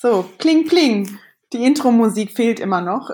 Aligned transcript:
So, 0.00 0.24
kling, 0.38 0.66
kling. 0.66 1.18
Die 1.52 1.64
Intro-Musik 1.64 2.32
fehlt 2.32 2.60
immer 2.60 2.80
noch. 2.80 3.10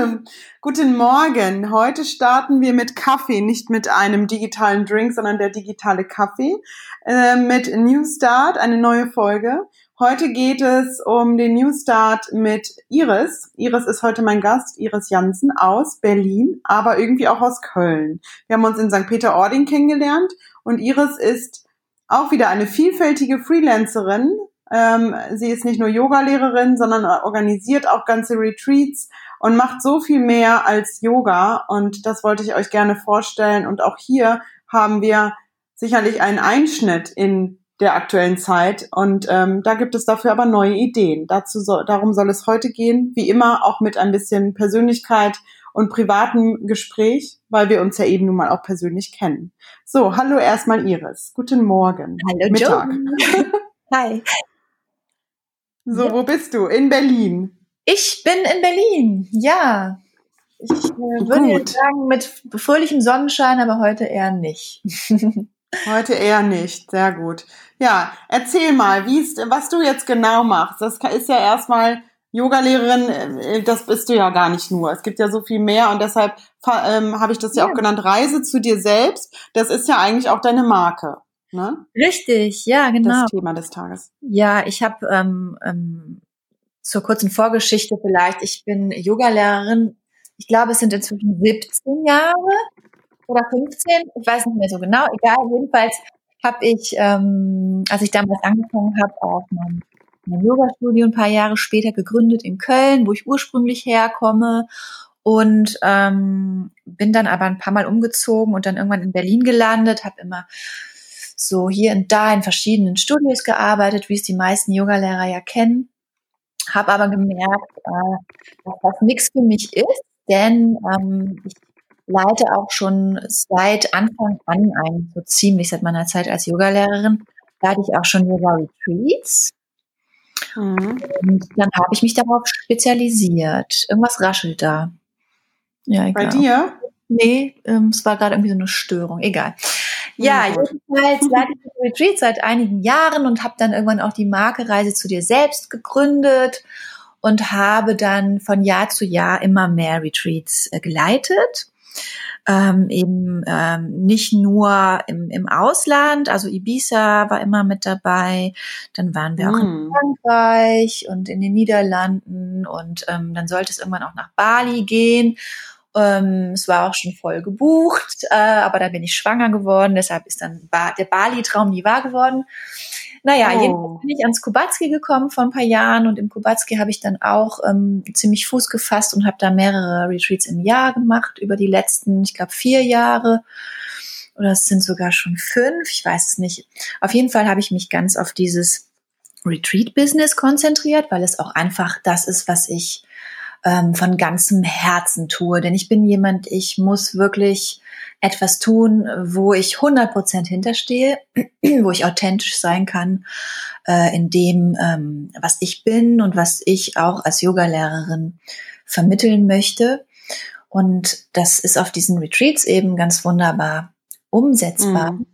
Guten 0.60 0.96
Morgen. 0.96 1.70
Heute 1.70 2.04
starten 2.04 2.60
wir 2.60 2.72
mit 2.72 2.96
Kaffee, 2.96 3.40
nicht 3.40 3.70
mit 3.70 3.88
einem 3.88 4.26
digitalen 4.26 4.86
Drink, 4.86 5.12
sondern 5.12 5.38
der 5.38 5.50
digitale 5.50 6.04
Kaffee. 6.04 6.56
Äh, 7.04 7.36
mit 7.36 7.74
New 7.76 8.04
Start, 8.04 8.56
eine 8.56 8.78
neue 8.78 9.08
Folge. 9.08 9.68
Heute 9.98 10.32
geht 10.32 10.62
es 10.62 11.00
um 11.04 11.36
den 11.36 11.54
New 11.54 11.72
Start 11.72 12.32
mit 12.32 12.68
Iris. 12.88 13.52
Iris 13.56 13.86
ist 13.86 14.02
heute 14.02 14.22
mein 14.22 14.40
Gast, 14.40 14.78
Iris 14.78 15.10
Jansen 15.10 15.50
aus 15.56 16.00
Berlin, 16.00 16.60
aber 16.64 16.98
irgendwie 16.98 17.28
auch 17.28 17.40
aus 17.40 17.60
Köln. 17.60 18.20
Wir 18.46 18.54
haben 18.54 18.64
uns 18.64 18.78
in 18.78 18.90
St. 18.90 19.06
Peter-Ording 19.06 19.66
kennengelernt 19.66 20.32
und 20.64 20.78
Iris 20.78 21.18
ist 21.18 21.66
auch 22.08 22.30
wieder 22.30 22.48
eine 22.48 22.66
vielfältige 22.66 23.38
Freelancerin, 23.38 24.38
ähm, 24.72 25.14
sie 25.34 25.50
ist 25.50 25.64
nicht 25.64 25.78
nur 25.78 25.88
Yogalehrerin, 25.88 26.76
sondern 26.76 27.04
organisiert 27.04 27.88
auch 27.88 28.04
ganze 28.04 28.34
Retreats 28.34 29.08
und 29.38 29.56
macht 29.56 29.82
so 29.82 30.00
viel 30.00 30.20
mehr 30.20 30.66
als 30.66 31.00
Yoga. 31.02 31.64
Und 31.68 32.06
das 32.06 32.24
wollte 32.24 32.42
ich 32.42 32.54
euch 32.54 32.70
gerne 32.70 32.96
vorstellen. 32.96 33.66
Und 33.66 33.82
auch 33.82 33.96
hier 33.98 34.40
haben 34.68 35.02
wir 35.02 35.34
sicherlich 35.74 36.22
einen 36.22 36.38
Einschnitt 36.38 37.10
in 37.10 37.58
der 37.80 37.94
aktuellen 37.94 38.38
Zeit. 38.38 38.88
Und 38.92 39.26
ähm, 39.28 39.62
da 39.62 39.74
gibt 39.74 39.94
es 39.94 40.04
dafür 40.04 40.32
aber 40.32 40.46
neue 40.46 40.74
Ideen. 40.74 41.26
Dazu 41.26 41.60
so, 41.60 41.82
darum 41.82 42.14
soll 42.14 42.30
es 42.30 42.46
heute 42.46 42.70
gehen. 42.70 43.12
Wie 43.14 43.28
immer 43.28 43.64
auch 43.64 43.80
mit 43.80 43.98
ein 43.98 44.12
bisschen 44.12 44.54
Persönlichkeit 44.54 45.38
und 45.74 45.90
privatem 45.90 46.66
Gespräch, 46.66 47.38
weil 47.48 47.68
wir 47.68 47.80
uns 47.82 47.98
ja 47.98 48.04
eben 48.04 48.26
nun 48.26 48.36
mal 48.36 48.50
auch 48.50 48.62
persönlich 48.62 49.12
kennen. 49.12 49.52
So, 49.84 50.16
hallo 50.16 50.38
erstmal 50.38 50.86
Iris. 50.88 51.32
Guten 51.34 51.64
Morgen. 51.64 52.18
Hallo 52.26 52.50
Mittag. 52.50 52.90
Joe. 52.90 53.44
Hi. 53.92 54.22
So, 55.84 56.06
ja. 56.06 56.12
wo 56.12 56.22
bist 56.22 56.54
du? 56.54 56.66
In 56.66 56.88
Berlin. 56.88 57.58
Ich 57.84 58.22
bin 58.24 58.38
in 58.38 58.62
Berlin, 58.62 59.28
ja. 59.32 59.98
Ich 60.58 60.70
äh, 60.70 61.28
würde 61.28 61.46
jetzt 61.46 61.74
sagen, 61.74 62.06
mit 62.06 62.24
fröhlichem 62.56 63.00
Sonnenschein, 63.00 63.58
aber 63.58 63.80
heute 63.80 64.04
eher 64.04 64.30
nicht. 64.30 64.82
heute 65.86 66.14
eher 66.14 66.42
nicht, 66.42 66.90
sehr 66.90 67.12
gut. 67.12 67.44
Ja, 67.80 68.12
erzähl 68.28 68.72
mal, 68.72 69.06
wie 69.06 69.18
ist, 69.18 69.38
was 69.48 69.68
du 69.68 69.82
jetzt 69.82 70.06
genau 70.06 70.44
machst. 70.44 70.80
Das 70.80 70.98
ist 70.98 71.28
ja 71.28 71.38
erstmal 71.38 72.02
Yogalehrerin, 72.30 73.38
äh, 73.40 73.62
das 73.62 73.84
bist 73.86 74.08
du 74.08 74.14
ja 74.14 74.30
gar 74.30 74.48
nicht 74.48 74.70
nur. 74.70 74.92
Es 74.92 75.02
gibt 75.02 75.18
ja 75.18 75.28
so 75.28 75.42
viel 75.42 75.58
mehr 75.58 75.90
und 75.90 76.00
deshalb 76.00 76.36
ähm, 76.86 77.18
habe 77.18 77.32
ich 77.32 77.38
das 77.38 77.56
ja, 77.56 77.64
ja 77.64 77.70
auch 77.70 77.74
genannt, 77.74 78.04
Reise 78.04 78.42
zu 78.42 78.60
dir 78.60 78.80
selbst. 78.80 79.36
Das 79.52 79.68
ist 79.68 79.88
ja 79.88 79.98
eigentlich 79.98 80.30
auch 80.30 80.40
deine 80.40 80.62
Marke. 80.62 81.18
Ne? 81.52 81.86
Richtig, 81.94 82.64
ja, 82.64 82.90
genau. 82.90 83.22
Das 83.22 83.30
Thema 83.30 83.52
des 83.52 83.68
Tages. 83.68 84.10
Ja, 84.20 84.66
ich 84.66 84.82
habe 84.82 85.06
ähm, 85.10 85.58
ähm, 85.64 86.22
zur 86.80 87.02
kurzen 87.02 87.30
Vorgeschichte 87.30 87.96
vielleicht. 88.00 88.42
Ich 88.42 88.64
bin 88.64 88.90
Yogalehrerin. 88.90 89.96
Ich 90.38 90.48
glaube, 90.48 90.72
es 90.72 90.78
sind 90.78 90.92
inzwischen 90.92 91.38
17 91.42 92.06
Jahre 92.06 92.32
oder 93.26 93.42
15. 93.50 94.10
Ich 94.18 94.26
weiß 94.26 94.46
nicht 94.46 94.56
mehr 94.56 94.68
so 94.68 94.78
genau. 94.78 95.06
Egal, 95.12 95.36
jedenfalls 95.52 95.94
habe 96.42 96.58
ich, 96.62 96.94
ähm, 96.96 97.84
als 97.90 98.02
ich 98.02 98.10
damals 98.10 98.42
angefangen 98.42 98.94
habe, 99.02 99.14
auch 99.20 99.46
mein, 99.50 99.80
mein 100.26 100.40
Yoga-Studio 100.40 101.06
ein 101.06 101.12
paar 101.12 101.28
Jahre 101.28 101.56
später 101.56 101.92
gegründet 101.92 102.44
in 102.44 102.58
Köln, 102.58 103.06
wo 103.06 103.12
ich 103.12 103.26
ursprünglich 103.26 103.84
herkomme 103.84 104.66
und 105.22 105.78
ähm, 105.82 106.72
bin 106.84 107.12
dann 107.12 107.26
aber 107.26 107.44
ein 107.44 107.58
paar 107.58 107.72
Mal 107.72 107.86
umgezogen 107.86 108.54
und 108.54 108.66
dann 108.66 108.76
irgendwann 108.76 109.02
in 109.02 109.12
Berlin 109.12 109.44
gelandet, 109.44 110.04
habe 110.04 110.20
immer 110.20 110.46
so 111.36 111.68
hier 111.68 111.92
und 111.92 112.10
da 112.10 112.32
in 112.32 112.42
verschiedenen 112.42 112.96
Studios 112.96 113.44
gearbeitet, 113.44 114.08
wie 114.08 114.14
es 114.14 114.22
die 114.22 114.34
meisten 114.34 114.72
Yogalehrer 114.72 115.26
ja 115.26 115.40
kennen. 115.40 115.90
Habe 116.70 116.92
aber 116.92 117.08
gemerkt, 117.08 117.78
äh, 117.84 118.62
dass 118.64 118.74
das 118.82 119.00
nichts 119.00 119.30
für 119.32 119.42
mich 119.42 119.72
ist, 119.72 120.02
denn 120.28 120.78
ähm, 120.94 121.42
ich 121.44 121.54
leite 122.06 122.44
auch 122.56 122.70
schon 122.70 123.20
seit 123.28 123.94
Anfang 123.94 124.38
an, 124.46 124.72
eigentlich 124.84 125.12
so 125.14 125.20
ziemlich 125.22 125.68
seit 125.68 125.82
meiner 125.82 126.06
Zeit 126.06 126.28
als 126.28 126.46
Yogalehrerin, 126.46 127.24
leite 127.62 127.80
ich 127.80 127.96
auch 127.96 128.04
schon 128.04 128.28
Yoga-Retreats. 128.28 129.50
Mhm. 130.56 131.02
Und 131.22 131.48
dann 131.56 131.68
habe 131.74 131.88
ich 131.92 132.02
mich 132.02 132.14
darauf 132.14 132.42
spezialisiert. 132.44 133.86
Irgendwas 133.88 134.20
raschelt 134.20 134.62
da. 134.62 134.92
Ja, 135.86 136.06
egal. 136.06 136.26
Bei 136.26 136.36
dir? 136.36 136.72
Nee, 137.08 137.56
ähm, 137.64 137.88
es 137.88 138.04
war 138.04 138.16
gerade 138.16 138.34
irgendwie 138.34 138.50
so 138.50 138.56
eine 138.56 138.68
Störung. 138.68 139.20
Egal. 139.20 139.54
Ja, 140.16 140.46
jedenfalls 140.46 141.30
leite 141.30 141.52
ich 141.54 141.62
das 141.64 141.72
Retreat 141.82 142.18
seit 142.18 142.44
einigen 142.44 142.82
Jahren 142.82 143.26
und 143.26 143.42
habe 143.42 143.54
dann 143.58 143.72
irgendwann 143.72 144.00
auch 144.00 144.12
die 144.12 144.26
Marke 144.26 144.68
Reise 144.68 144.94
zu 144.94 145.08
dir 145.08 145.22
selbst 145.22 145.70
gegründet 145.70 146.62
und 147.20 147.52
habe 147.52 147.96
dann 147.96 148.40
von 148.40 148.62
Jahr 148.62 148.88
zu 148.88 149.04
Jahr 149.04 149.42
immer 149.42 149.68
mehr 149.68 150.02
Retreats 150.02 150.68
äh, 150.72 150.80
geleitet. 150.80 151.68
Ähm, 152.48 152.88
eben 152.88 153.44
ähm, 153.46 154.04
nicht 154.04 154.32
nur 154.32 154.98
im, 155.06 155.30
im 155.30 155.48
Ausland, 155.48 156.28
also 156.28 156.48
Ibiza 156.48 157.30
war 157.30 157.40
immer 157.40 157.62
mit 157.62 157.86
dabei, 157.86 158.52
dann 158.94 159.14
waren 159.14 159.38
wir 159.38 159.46
mm. 159.46 159.54
auch 159.54 159.60
in 159.60 159.66
hm. 159.68 159.92
Frankreich 159.92 161.06
und 161.08 161.28
in 161.28 161.40
den 161.40 161.52
Niederlanden 161.52 162.66
und 162.66 163.04
ähm, 163.06 163.32
dann 163.32 163.46
sollte 163.46 163.70
es 163.70 163.78
irgendwann 163.78 164.02
auch 164.02 164.16
nach 164.16 164.30
Bali 164.34 164.82
gehen 164.82 165.36
ähm, 165.94 166.52
es 166.54 166.68
war 166.68 166.88
auch 166.88 166.94
schon 166.94 167.12
voll 167.12 167.42
gebucht, 167.42 168.24
äh, 168.30 168.34
aber 168.34 168.78
da 168.78 168.88
bin 168.88 169.02
ich 169.02 169.14
schwanger 169.14 169.50
geworden, 169.50 169.94
deshalb 169.94 170.26
ist 170.26 170.40
dann 170.40 170.68
ba 170.70 170.92
der 170.96 171.04
Bali-Traum 171.04 171.70
nie 171.70 171.84
wahr 171.84 172.02
geworden. 172.02 172.44
Naja, 173.22 173.50
oh. 173.54 173.60
jedenfalls 173.60 174.00
bin 174.00 174.10
ich 174.10 174.24
ans 174.24 174.40
Kubatski 174.40 174.90
gekommen 174.90 175.30
vor 175.30 175.44
ein 175.44 175.50
paar 175.50 175.62
Jahren 175.62 176.06
und 176.06 176.18
im 176.18 176.28
Kubatski 176.28 176.76
habe 176.76 176.90
ich 176.90 177.00
dann 177.00 177.20
auch 177.20 177.60
ähm, 177.68 178.02
ziemlich 178.14 178.46
Fuß 178.46 178.68
gefasst 178.68 179.14
und 179.14 179.26
habe 179.26 179.36
da 179.38 179.50
mehrere 179.50 180.08
Retreats 180.08 180.46
im 180.46 180.60
Jahr 180.60 180.92
gemacht 180.92 181.38
über 181.38 181.56
die 181.56 181.68
letzten, 181.68 182.22
ich 182.22 182.34
glaube, 182.34 182.52
vier 182.52 182.82
Jahre. 182.82 183.42
Oder 184.34 184.52
es 184.52 184.64
sind 184.64 184.82
sogar 184.82 185.12
schon 185.12 185.36
fünf, 185.36 185.90
ich 185.90 186.04
weiß 186.04 186.32
es 186.32 186.38
nicht. 186.38 186.66
Auf 187.00 187.14
jeden 187.14 187.28
Fall 187.28 187.46
habe 187.46 187.60
ich 187.60 187.70
mich 187.70 187.90
ganz 187.90 188.16
auf 188.16 188.32
dieses 188.32 188.88
Retreat-Business 189.44 190.36
konzentriert, 190.36 191.10
weil 191.10 191.22
es 191.22 191.38
auch 191.38 191.54
einfach 191.54 191.98
das 192.02 192.26
ist, 192.26 192.48
was 192.48 192.68
ich 192.68 193.04
ähm, 193.64 193.94
von 193.94 194.16
ganzem 194.16 194.62
Herzen 194.62 195.28
tue. 195.28 195.60
Denn 195.60 195.74
ich 195.74 195.88
bin 195.88 196.04
jemand, 196.04 196.46
ich 196.48 196.78
muss 196.78 197.16
wirklich 197.16 197.80
etwas 198.20 198.58
tun, 198.58 199.06
wo 199.24 199.52
ich 199.52 199.76
100% 199.76 200.46
hinterstehe, 200.46 201.18
wo 201.82 201.90
ich 201.90 202.04
authentisch 202.04 202.58
sein 202.58 202.86
kann 202.86 203.24
äh, 203.86 204.14
in 204.14 204.30
dem, 204.30 204.76
ähm, 204.80 205.32
was 205.40 205.56
ich 205.60 205.84
bin 205.84 206.20
und 206.20 206.36
was 206.36 206.62
ich 206.64 206.96
auch 206.96 207.24
als 207.24 207.40
Yogalehrerin 207.40 208.38
vermitteln 208.84 209.46
möchte. 209.46 210.06
Und 210.68 211.26
das 211.32 211.58
ist 211.58 211.76
auf 211.76 211.90
diesen 211.90 212.18
Retreats 212.18 212.64
eben 212.64 212.96
ganz 212.96 213.24
wunderbar 213.24 213.92
umsetzbar. 214.30 215.12
Mhm. 215.12 215.26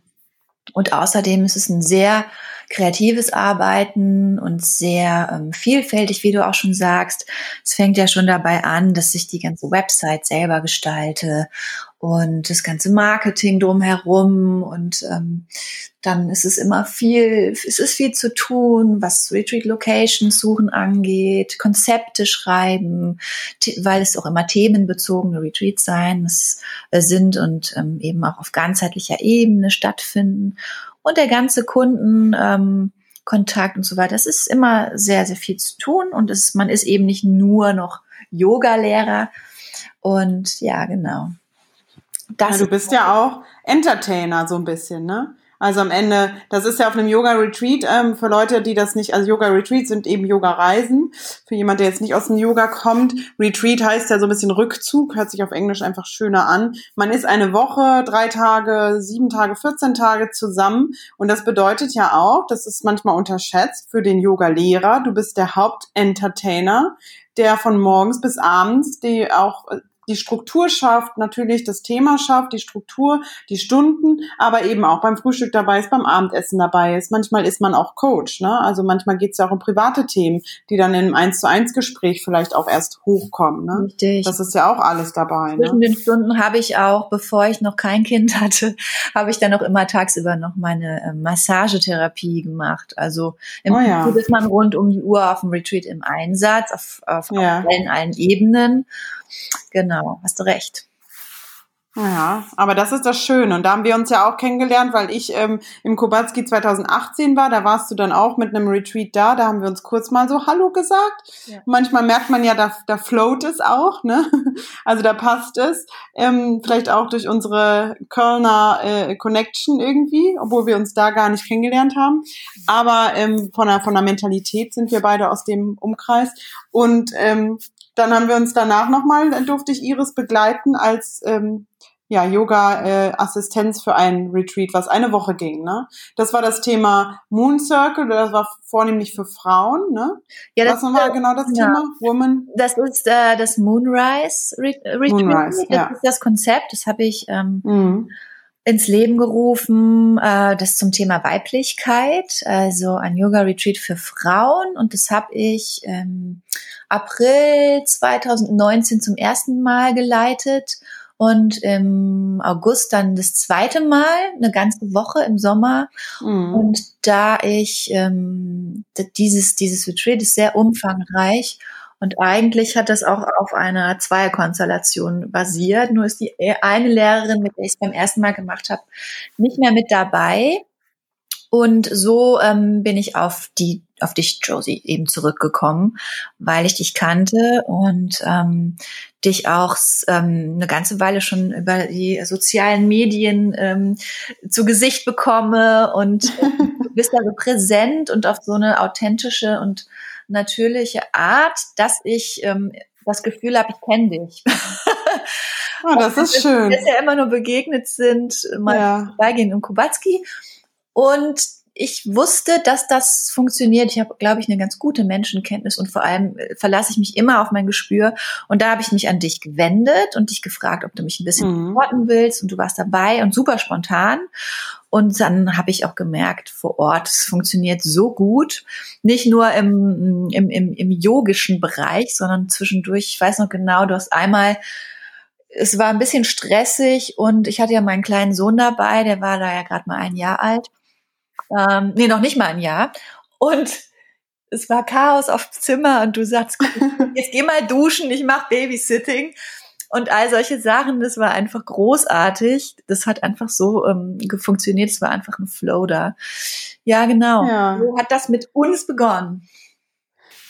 Und 0.73 0.93
außerdem 0.93 1.45
ist 1.45 1.55
es 1.55 1.69
ein 1.69 1.81
sehr 1.81 2.25
kreatives 2.69 3.33
Arbeiten 3.33 4.37
und 4.37 4.63
sehr 4.63 5.29
ähm, 5.33 5.53
vielfältig, 5.53 6.23
wie 6.23 6.31
du 6.31 6.47
auch 6.47 6.53
schon 6.53 6.73
sagst. 6.73 7.25
Es 7.63 7.73
fängt 7.73 7.97
ja 7.97 8.07
schon 8.07 8.27
dabei 8.27 8.63
an, 8.63 8.93
dass 8.93 9.15
ich 9.15 9.27
die 9.27 9.39
ganze 9.39 9.71
Website 9.71 10.25
selber 10.25 10.61
gestalte 10.61 11.49
und 11.97 12.49
das 12.49 12.63
ganze 12.63 12.91
Marketing 12.91 13.59
drumherum 13.59 14.63
und 14.63 15.03
ähm, 15.11 15.47
dann 16.01 16.29
ist 16.29 16.45
es 16.45 16.57
immer 16.57 16.85
viel, 16.85 17.51
es 17.51 17.77
ist 17.77 17.93
viel 17.93 18.11
zu 18.11 18.33
tun, 18.33 19.01
was 19.01 19.33
Retreat 19.33 19.65
Locations 19.65 20.39
suchen 20.39 20.69
angeht, 20.69 21.59
Konzepte 21.59 22.25
schreiben, 22.25 23.19
weil 23.81 24.01
es 24.01 24.15
auch 24.15 24.25
immer 24.25 24.47
themenbezogene 24.47 25.41
Retreats 25.41 25.83
sein 25.83 26.25
äh, 26.91 27.01
sind 27.01 27.35
und 27.35 27.73
ähm, 27.75 27.99
eben 27.99 28.23
auch 28.23 28.39
auf 28.39 28.53
ganzheitlicher 28.53 29.19
Ebene 29.19 29.71
stattfinden 29.71 30.55
und 31.09 31.17
der 31.17 31.27
ganze 31.27 31.65
Kundenkontakt 31.65 33.75
ähm, 33.75 33.79
und 33.79 33.83
so 33.83 33.97
weiter. 33.97 34.15
Das 34.15 34.25
ist 34.25 34.47
immer 34.47 34.97
sehr, 34.97 35.25
sehr 35.25 35.35
viel 35.35 35.57
zu 35.57 35.77
tun 35.77 36.09
und 36.11 36.29
es, 36.29 36.55
man 36.55 36.69
ist 36.69 36.83
eben 36.83 37.05
nicht 37.05 37.23
nur 37.23 37.73
noch 37.73 38.01
Yoga-Lehrer. 38.31 39.29
Und 40.01 40.61
ja, 40.61 40.85
genau. 40.85 41.31
Das 42.37 42.59
ja, 42.59 42.65
du 42.65 42.69
bist 42.69 42.91
ja 42.91 43.13
auch 43.13 43.41
Entertainer 43.63 44.47
so 44.47 44.55
ein 44.55 44.63
bisschen, 44.63 45.05
ne? 45.05 45.35
Also 45.59 45.81
am 45.81 45.91
Ende, 45.91 46.31
das 46.49 46.65
ist 46.65 46.79
ja 46.79 46.87
auf 46.87 46.95
einem 46.95 47.09
Yoga-Retreat, 47.09 47.83
ähm, 47.83 48.15
für 48.15 48.29
Leute, 48.29 48.61
die 48.61 48.73
das 48.73 48.95
nicht, 48.95 49.13
also 49.13 49.27
Yoga-Retreats 49.27 49.89
sind 49.89 50.07
eben 50.07 50.25
Yoga-Reisen. 50.25 51.11
Für 51.45 51.55
jemand, 51.55 51.81
der 51.81 51.87
jetzt 51.87 51.99
nicht 51.99 52.15
aus 52.15 52.27
dem 52.27 52.37
Yoga 52.37 52.67
kommt, 52.67 53.13
Retreat 53.37 53.83
heißt 53.83 54.09
ja 54.09 54.19
so 54.19 54.25
ein 54.25 54.29
bisschen 54.29 54.51
Rückzug, 54.51 55.17
hört 55.17 55.29
sich 55.29 55.43
auf 55.43 55.51
Englisch 55.51 55.81
einfach 55.81 56.05
schöner 56.05 56.47
an. 56.47 56.75
Man 56.95 57.11
ist 57.11 57.25
eine 57.25 57.51
Woche, 57.51 58.05
drei 58.05 58.29
Tage, 58.29 59.01
sieben 59.01 59.27
Tage, 59.27 59.57
14 59.57 59.93
Tage 59.93 60.31
zusammen. 60.31 60.91
Und 61.17 61.27
das 61.27 61.43
bedeutet 61.43 61.93
ja 61.93 62.13
auch, 62.13 62.47
das 62.47 62.65
ist 62.65 62.85
manchmal 62.85 63.17
unterschätzt 63.17 63.91
für 63.91 64.01
den 64.01 64.19
Yoga-Lehrer, 64.19 65.03
du 65.03 65.11
bist 65.11 65.35
der 65.35 65.57
Hauptentertainer, 65.57 66.95
der 67.35 67.57
von 67.57 67.77
morgens 67.77 68.21
bis 68.21 68.37
abends 68.37 68.99
die 69.01 69.29
auch 69.29 69.65
die 70.09 70.15
Struktur 70.15 70.69
schafft, 70.69 71.17
natürlich 71.17 71.63
das 71.63 71.81
Thema 71.81 72.17
schafft, 72.17 72.53
die 72.53 72.59
Struktur, 72.59 73.21
die 73.49 73.57
Stunden, 73.57 74.21
aber 74.37 74.63
eben 74.63 74.83
auch 74.83 75.01
beim 75.01 75.15
Frühstück 75.15 75.51
dabei 75.51 75.79
ist, 75.79 75.89
beim 75.89 76.05
Abendessen 76.05 76.59
dabei 76.59 76.97
ist. 76.97 77.11
Manchmal 77.11 77.45
ist 77.45 77.61
man 77.61 77.73
auch 77.73 77.95
Coach, 77.95 78.41
ne? 78.41 78.59
Also 78.59 78.83
manchmal 78.83 79.17
geht 79.17 79.31
es 79.31 79.37
ja 79.37 79.47
auch 79.47 79.51
um 79.51 79.59
private 79.59 80.05
Themen, 80.05 80.41
die 80.69 80.77
dann 80.77 80.93
in 80.93 81.05
einem 81.05 81.15
eins 81.15 81.39
zu 81.39 81.47
eins 81.47 81.73
Gespräch 81.73 82.23
vielleicht 82.23 82.55
auch 82.55 82.67
erst 82.67 82.99
hochkommen. 83.05 83.65
Ne? 83.65 83.85
Richtig. 83.85 84.25
Das 84.25 84.39
ist 84.39 84.53
ja 84.55 84.73
auch 84.73 84.79
alles 84.79 85.13
dabei. 85.13 85.55
Ne? 85.55 85.57
Zwischen 85.57 85.79
ne? 85.79 85.85
den 85.87 85.95
Stunden 85.95 86.39
habe 86.39 86.57
ich 86.57 86.77
auch, 86.77 87.09
bevor 87.09 87.45
ich 87.47 87.61
noch 87.61 87.75
kein 87.75 88.03
Kind 88.03 88.39
hatte, 88.41 88.75
habe 89.15 89.29
ich 89.29 89.39
dann 89.39 89.53
auch 89.53 89.61
immer 89.61 89.87
tagsüber 89.87 90.35
noch 90.35 90.55
meine 90.55 91.01
äh, 91.03 91.13
Massagetherapie 91.13 92.41
gemacht. 92.41 92.97
Also 92.97 93.35
im 93.63 93.73
oh, 93.73 93.79
ja. 93.79 94.07
Ist 94.09 94.29
man 94.29 94.45
rund 94.45 94.75
um 94.75 94.89
die 94.89 95.01
Uhr 95.01 95.31
auf 95.31 95.41
dem 95.41 95.49
Retreat 95.49 95.85
im 95.85 96.01
Einsatz, 96.03 96.71
auf, 96.73 97.01
auf, 97.05 97.31
ja. 97.31 97.63
allen, 97.67 97.87
allen 97.87 98.13
Ebenen. 98.13 98.85
Genau, 99.71 100.19
hast 100.23 100.39
du 100.39 100.43
recht. 100.43 100.89
Ja, 101.95 102.45
aber 102.55 102.75
das 102.75 102.91
ist 102.91 103.05
das 103.05 103.19
Schöne. 103.19 103.55
Und 103.55 103.63
da 103.63 103.71
haben 103.71 103.83
wir 103.83 103.95
uns 103.95 104.11
ja 104.11 104.29
auch 104.29 104.37
kennengelernt, 104.37 104.93
weil 104.93 105.09
ich 105.09 105.35
ähm, 105.35 105.59
im 105.83 105.95
Kubatski 105.95 106.45
2018 106.45 107.35
war. 107.35 107.49
Da 107.49 107.63
warst 107.63 107.89
du 107.89 107.95
dann 107.95 108.11
auch 108.11 108.37
mit 108.37 108.55
einem 108.55 108.67
Retreat 108.67 109.09
da. 109.13 109.35
Da 109.35 109.47
haben 109.47 109.61
wir 109.61 109.67
uns 109.67 109.81
kurz 109.81 110.11
mal 110.11 110.29
so 110.29 110.45
Hallo 110.45 110.71
gesagt. 110.71 111.47
Ja. 111.47 111.57
Manchmal 111.65 112.03
merkt 112.03 112.29
man 112.29 112.43
ja, 112.43 112.53
da, 112.53 112.71
da 112.85 112.97
float 112.97 113.43
es 113.43 113.59
auch. 113.59 114.03
Ne? 114.03 114.25
Also 114.85 115.03
da 115.03 115.13
passt 115.13 115.57
es. 115.57 115.85
Ähm, 116.15 116.61
vielleicht 116.63 116.89
auch 116.89 117.09
durch 117.09 117.27
unsere 117.27 117.95
Kölner 118.09 118.79
äh, 118.83 119.15
Connection 119.15 119.79
irgendwie, 119.79 120.37
obwohl 120.39 120.65
wir 120.65 120.77
uns 120.77 120.93
da 120.93 121.11
gar 121.11 121.29
nicht 121.29 121.47
kennengelernt 121.47 121.95
haben. 121.95 122.23
Aber 122.65 123.11
ähm, 123.15 123.51
von, 123.53 123.67
der, 123.67 123.81
von 123.81 123.93
der 123.93 124.03
Mentalität 124.03 124.73
sind 124.73 124.91
wir 124.91 125.01
beide 125.01 125.29
aus 125.29 125.43
dem 125.43 125.77
Umkreis. 125.79 126.29
Und 126.71 127.11
ähm, 127.17 127.59
dann 127.95 128.13
haben 128.13 128.27
wir 128.27 128.35
uns 128.35 128.53
danach 128.53 128.89
nochmal, 128.89 129.33
äh, 129.33 129.43
durfte 129.43 129.71
ich 129.71 129.83
Iris 129.83 130.13
begleiten 130.13 130.75
als 130.75 131.21
ähm, 131.25 131.67
ja, 132.09 132.25
Yoga-Assistenz 132.25 133.79
äh, 133.79 133.83
für 133.83 133.95
ein 133.95 134.31
Retreat, 134.31 134.69
was 134.73 134.87
eine 134.87 135.11
Woche 135.11 135.35
ging. 135.35 135.63
Ne? 135.63 135.87
Das 136.15 136.33
war 136.33 136.41
das 136.41 136.61
Thema 136.61 137.21
Moon 137.29 137.59
Circle, 137.59 138.07
das 138.09 138.31
war 138.31 138.47
vornehmlich 138.65 139.13
für 139.13 139.25
Frauen. 139.25 139.93
Ne? 139.93 140.19
Ja, 140.55 140.65
das 140.65 140.81
was 140.81 140.93
war 140.93 141.11
genau 141.11 141.35
das 141.35 141.45
ja. 141.53 141.65
Thema? 141.65 141.83
Woman? 141.99 142.47
Das 142.55 142.77
ist 142.77 143.05
äh, 143.05 143.37
das 143.37 143.59
Moonrise 143.59 144.55
Retreat. 144.57 145.11
Moonrise, 145.11 145.65
das 145.69 145.77
ja. 145.77 145.91
ist 145.93 146.01
das 146.03 146.19
Konzept, 146.19 146.73
das 146.73 146.87
habe 146.87 147.03
ich 147.03 147.25
ähm, 147.27 147.61
mhm. 147.63 148.09
ins 148.63 148.87
Leben 148.87 149.17
gerufen, 149.17 150.17
äh, 150.17 150.57
das 150.57 150.77
zum 150.77 150.91
Thema 150.91 151.23
Weiblichkeit, 151.23 152.41
also 152.45 152.95
ein 152.95 153.17
Yoga-Retreat 153.17 153.77
für 153.77 153.97
Frauen 153.97 154.75
und 154.77 154.95
das 154.95 155.11
habe 155.11 155.31
ich 155.33 155.81
ähm, 155.83 156.41
April 156.89 157.83
2019 157.85 159.01
zum 159.01 159.15
ersten 159.15 159.61
Mal 159.61 159.93
geleitet 159.93 160.77
und 161.17 161.61
im 161.63 162.41
August 162.43 162.93
dann 162.93 163.15
das 163.15 163.33
zweite 163.33 163.81
Mal, 163.81 164.05
eine 164.35 164.51
ganze 164.51 164.93
Woche 164.93 165.23
im 165.23 165.37
Sommer. 165.37 165.89
Mhm. 166.21 166.53
Und 166.53 166.81
da 167.01 167.37
ich 167.43 167.89
ähm, 167.91 168.85
dieses, 169.17 169.55
dieses 169.55 169.87
Retreat 169.87 170.21
ist 170.21 170.35
sehr 170.35 170.55
umfangreich 170.55 171.59
und 171.99 172.15
eigentlich 172.19 172.77
hat 172.77 172.87
das 172.87 173.03
auch 173.03 173.25
auf 173.37 173.53
einer 173.53 173.99
Zweierkonstellation 173.99 175.31
basiert. 175.31 175.91
Nur 175.91 176.05
ist 176.05 176.21
die 176.21 176.33
eine 176.61 176.87
Lehrerin, 176.87 177.41
mit 177.41 177.57
der 177.57 177.65
ich 177.65 177.73
es 177.73 177.77
beim 177.77 177.91
ersten 177.91 178.21
Mal 178.21 178.33
gemacht 178.33 178.69
habe, 178.69 178.81
nicht 179.37 179.59
mehr 179.59 179.73
mit 179.73 179.87
dabei. 179.89 180.61
Und 181.49 181.89
so 181.91 182.39
ähm, 182.39 182.83
bin 182.83 182.97
ich 182.97 183.15
auf 183.15 183.49
die 183.57 183.81
auf 184.01 184.13
dich, 184.13 184.39
Josie, 184.41 184.81
eben 184.85 185.07
zurückgekommen, 185.07 185.97
weil 186.37 186.65
ich 186.65 186.75
dich 186.75 186.93
kannte 186.93 187.63
und 187.67 188.21
ähm, 188.25 188.77
dich 189.25 189.47
auch 189.47 189.75
ähm, 190.07 190.53
eine 190.55 190.67
ganze 190.67 190.99
Weile 190.99 191.21
schon 191.21 191.51
über 191.51 191.87
die 191.87 192.23
sozialen 192.23 192.87
Medien 192.87 193.53
ähm, 193.57 193.97
zu 194.49 194.65
Gesicht 194.65 195.05
bekomme 195.05 195.93
und 195.93 196.31
du 196.83 196.93
bist 196.93 197.11
da 197.13 197.17
so 197.23 197.33
präsent 197.35 198.09
und 198.09 198.25
auf 198.25 198.37
so 198.41 198.53
eine 198.53 198.79
authentische 198.79 199.59
und 199.59 199.85
natürliche 200.27 201.01
Art, 201.13 201.59
dass 201.75 201.99
ich 202.03 202.41
ähm, 202.43 202.71
das 203.05 203.23
Gefühl 203.23 203.57
habe, 203.57 203.73
ich 203.73 203.81
kenne 203.81 204.09
dich. 204.09 204.43
Oh, 205.83 205.95
das 205.99 206.15
ist 206.17 206.41
schön. 206.41 206.69
Wir 206.69 206.79
ja 206.85 207.01
immer 207.01 207.15
nur 207.15 207.25
begegnet 207.25 207.87
sind, 207.87 208.47
mal 208.59 208.75
ja. 208.75 209.05
vorbeigehen 209.07 209.51
in 209.51 209.61
Kubatski. 209.61 210.23
Und 210.99 211.39
ich 211.73 212.13
wusste, 212.13 212.59
dass 212.65 212.87
das 212.87 213.31
funktioniert. 213.33 213.89
Ich 213.89 214.01
habe, 214.01 214.15
glaube 214.19 214.41
ich, 214.41 214.49
eine 214.49 214.57
ganz 214.57 214.79
gute 214.79 215.05
Menschenkenntnis 215.05 215.77
und 215.77 215.89
vor 215.89 216.03
allem 216.03 216.37
äh, 216.37 216.53
verlasse 216.57 216.91
ich 216.91 216.97
mich 216.97 217.15
immer 217.15 217.41
auf 217.41 217.51
mein 217.51 217.65
Gespür. 217.65 218.15
Und 218.49 218.61
da 218.61 218.71
habe 218.71 218.81
ich 218.81 218.91
mich 218.91 219.07
an 219.07 219.19
dich 219.19 219.39
gewendet 219.39 220.17
und 220.17 220.29
dich 220.29 220.41
gefragt, 220.41 220.83
ob 220.83 220.93
du 220.93 221.03
mich 221.03 221.21
ein 221.21 221.23
bisschen 221.23 221.49
mhm. 221.49 221.67
supporten 221.67 222.09
willst. 222.09 222.43
Und 222.43 222.51
du 222.51 222.57
warst 222.57 222.77
dabei 222.77 223.23
und 223.23 223.33
super 223.33 223.57
spontan. 223.59 224.19
Und 224.89 225.17
dann 225.21 225.55
habe 225.55 225.71
ich 225.71 225.85
auch 225.85 225.95
gemerkt, 225.95 226.49
vor 226.49 226.79
Ort, 226.79 227.07
es 227.07 227.23
funktioniert 227.23 227.81
so 227.81 228.13
gut. 228.13 228.65
Nicht 229.01 229.27
nur 229.27 229.49
im, 229.53 230.27
im, 230.33 230.49
im, 230.49 230.73
im 230.73 230.91
yogischen 230.91 231.61
Bereich, 231.61 232.13
sondern 232.13 232.49
zwischendurch, 232.49 233.05
ich 233.05 233.21
weiß 233.21 233.39
noch 233.39 233.47
genau, 233.47 233.85
du 233.85 233.95
hast 233.95 234.11
einmal 234.11 234.57
es 235.51 235.79
war 235.79 235.87
ein 235.87 235.97
bisschen 235.97 236.25
stressig 236.25 237.15
und 237.17 237.47
ich 237.47 237.59
hatte 237.59 237.73
ja 237.73 237.81
meinen 237.81 238.03
kleinen 238.03 238.35
Sohn 238.35 238.55
dabei, 238.55 239.03
der 239.03 239.19
war 239.19 239.39
da 239.39 239.51
ja 239.51 239.63
gerade 239.63 239.85
mal 239.87 239.97
ein 239.97 240.15
Jahr 240.15 240.43
alt. 240.43 240.69
Ähm, 241.57 241.93
nee, 241.95 242.07
noch 242.07 242.21
nicht 242.21 242.37
mal 242.37 242.47
ein 242.47 242.59
Jahr. 242.59 242.91
Und 243.37 243.71
es 244.49 244.69
war 244.69 244.85
Chaos 244.85 245.29
auf 245.29 245.49
dem 245.49 245.61
Zimmer 245.61 246.01
und 246.03 246.17
du 246.17 246.25
sagst, 246.25 246.57
jetzt 247.15 247.31
geh 247.31 247.43
mal 247.43 247.65
duschen, 247.67 248.11
ich 248.11 248.23
mach 248.23 248.49
Babysitting. 248.49 249.33
Und 249.91 250.11
all 250.11 250.29
solche 250.29 250.61
Sachen, 250.61 250.99
das 250.99 251.17
war 251.17 251.31
einfach 251.31 251.65
großartig. 251.65 252.75
Das 252.85 253.07
hat 253.07 253.23
einfach 253.23 253.49
so 253.49 253.87
ähm, 253.87 254.19
funktioniert. 254.37 254.91
Es 254.91 255.01
war 255.01 255.09
einfach 255.09 255.39
ein 255.39 255.47
Flow 255.47 255.87
da. 255.87 256.15
Ja, 256.83 257.07
genau. 257.07 257.47
Ja. 257.47 257.79
So 257.79 257.97
hat 257.97 258.11
das 258.11 258.29
mit 258.29 258.49
uns 258.53 258.85
begonnen. 258.85 259.47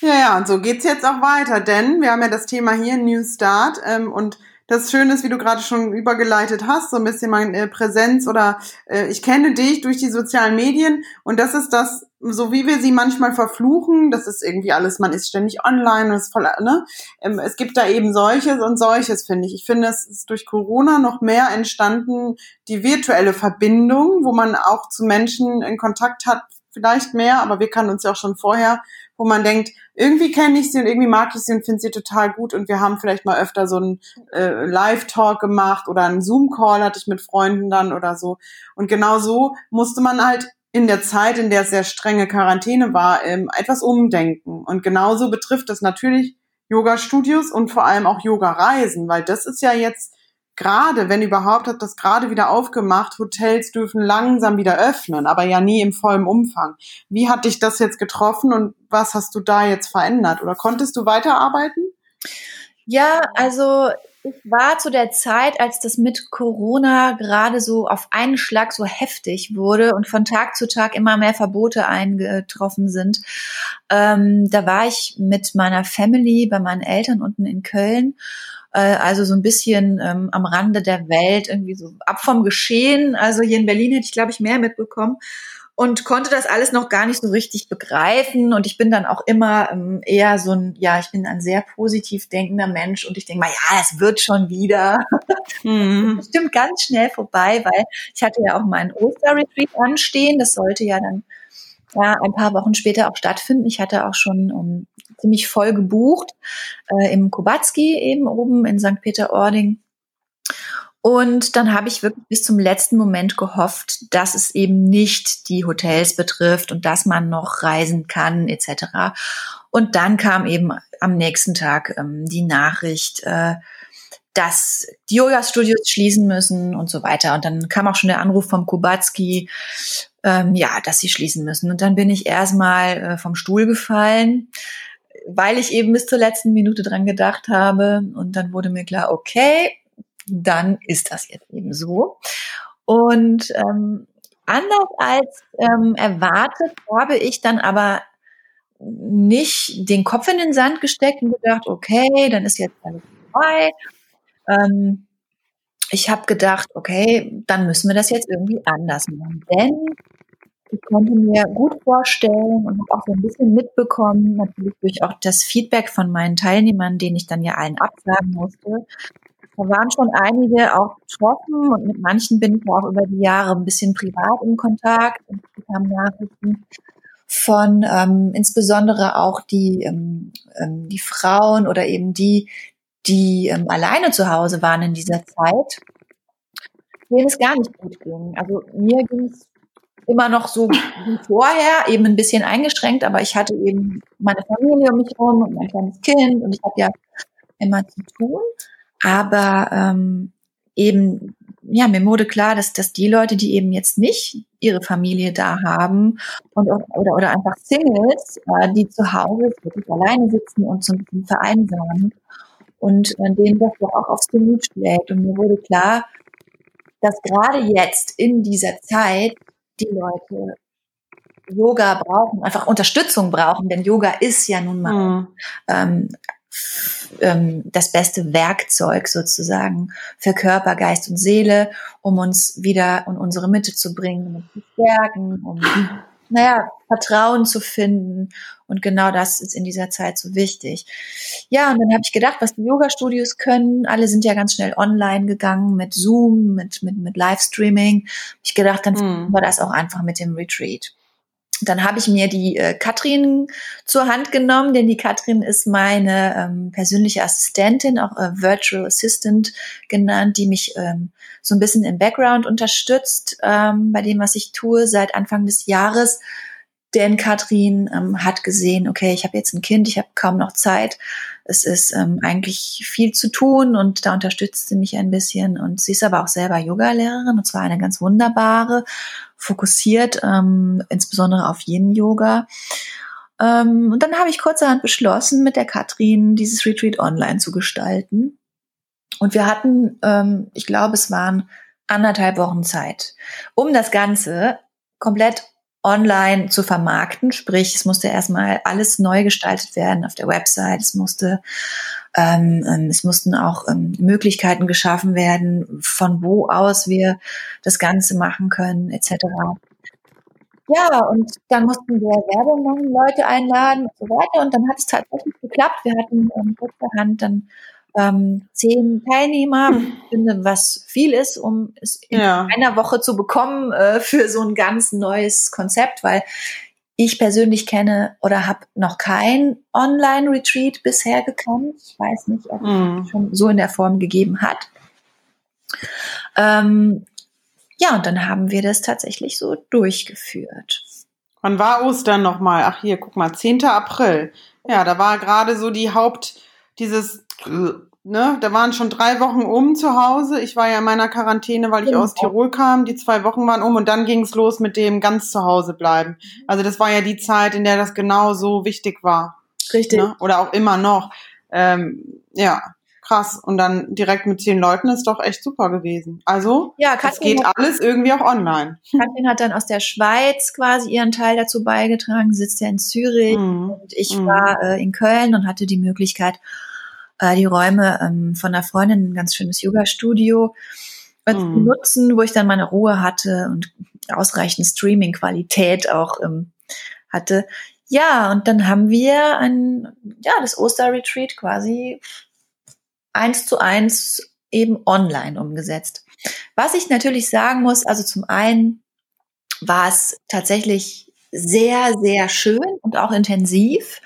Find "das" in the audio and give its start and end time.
2.29-2.45, 4.69-4.91, 11.39-11.53, 11.71-12.05, 14.11-14.27, 45.67-45.81, 49.23-49.45, 51.81-51.95, 57.59-57.79, 65.79-65.97, 86.29-86.45, 100.37-100.51, 141.11-141.27, 157.95-158.09, 165.21-165.43, 213.59-213.71, 227.65-227.91, 239.11-239.41, 249.41-249.59, 293.73-293.91, 307.63-307.79, 338.61-338.81, 356.63-356.79, 357.77-357.93, 390.41-390.57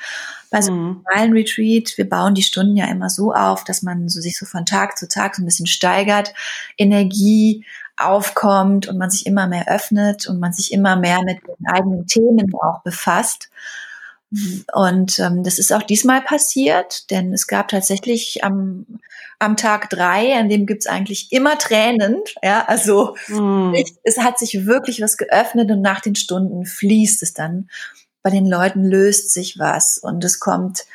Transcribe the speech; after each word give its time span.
bei 0.54 0.62
so 0.62 0.72
einem 0.72 0.82
mhm. 0.82 1.04
normalen 1.04 1.34
Retreat, 1.34 1.98
wir 1.98 2.08
bauen 2.08 2.36
die 2.36 2.44
Stunden 2.44 2.78
ja 2.78 2.86
immer 2.86 3.10
so 3.10 3.34
auf, 3.34 3.64
dass 3.64 3.82
man 3.82 4.08
so 4.08 4.22
sich 4.22 4.38
so 4.38 4.46
von 4.46 4.68
Tag 4.68 5.00
zu 5.00 5.08
Tag 5.08 5.36
so 5.36 5.42
ein 5.42 5.46
bisschen 5.46 5.66
steigert, 5.66 6.32
Energie 6.78 7.66
aufkommt 7.98 8.88
und 8.88 9.00
man 9.00 9.10
sich 9.10 9.26
immer 9.26 9.48
mehr 9.48 9.68
öffnet 9.68 10.28
und 10.28 10.40
man 10.40 10.54
sich 10.54 10.72
immer 10.72 10.96
mehr 10.96 11.24
mit 11.24 11.40
den 11.48 11.68
eigenen 11.68 12.06
Themen 12.06 12.54
auch 12.54 12.84
befasst. 12.84 13.50
Und 14.74 15.18
ähm, 15.18 15.44
das 15.44 15.58
ist 15.58 15.74
auch 15.74 15.82
diesmal 15.82 16.22
passiert, 16.22 17.10
denn 17.10 17.34
es 17.34 17.48
gab 17.48 17.70
tatsächlich 17.70 18.44
am, 18.44 18.86
am 19.40 19.58
Tag 19.58 19.90
drei, 19.90 20.36
an 20.36 20.50
dem 20.50 20.68
gibt's 20.68 20.86
eigentlich 20.86 21.32
immer 21.32 21.58
Tränen. 21.58 22.22
Ja, 22.44 22.66
also 22.68 23.16
mm. 23.28 23.74
ich, 23.74 23.92
es 24.04 24.20
hat 24.20 24.38
sich 24.38 24.68
wirklich 24.68 25.02
was 25.02 25.18
geöffnet 25.18 25.72
und 25.72 25.82
nach 25.82 26.02
den 26.02 26.16
Stunden 26.16 26.68
fließt 26.68 27.24
es 27.24 27.34
dann. 27.34 27.70
Bei 28.24 28.30
den 28.30 28.48
Leuten 28.48 28.86
löst 28.86 29.32
sich 29.32 29.60
was 29.60 30.00
und 30.00 30.24
es 30.24 30.40
kommt 30.40 30.86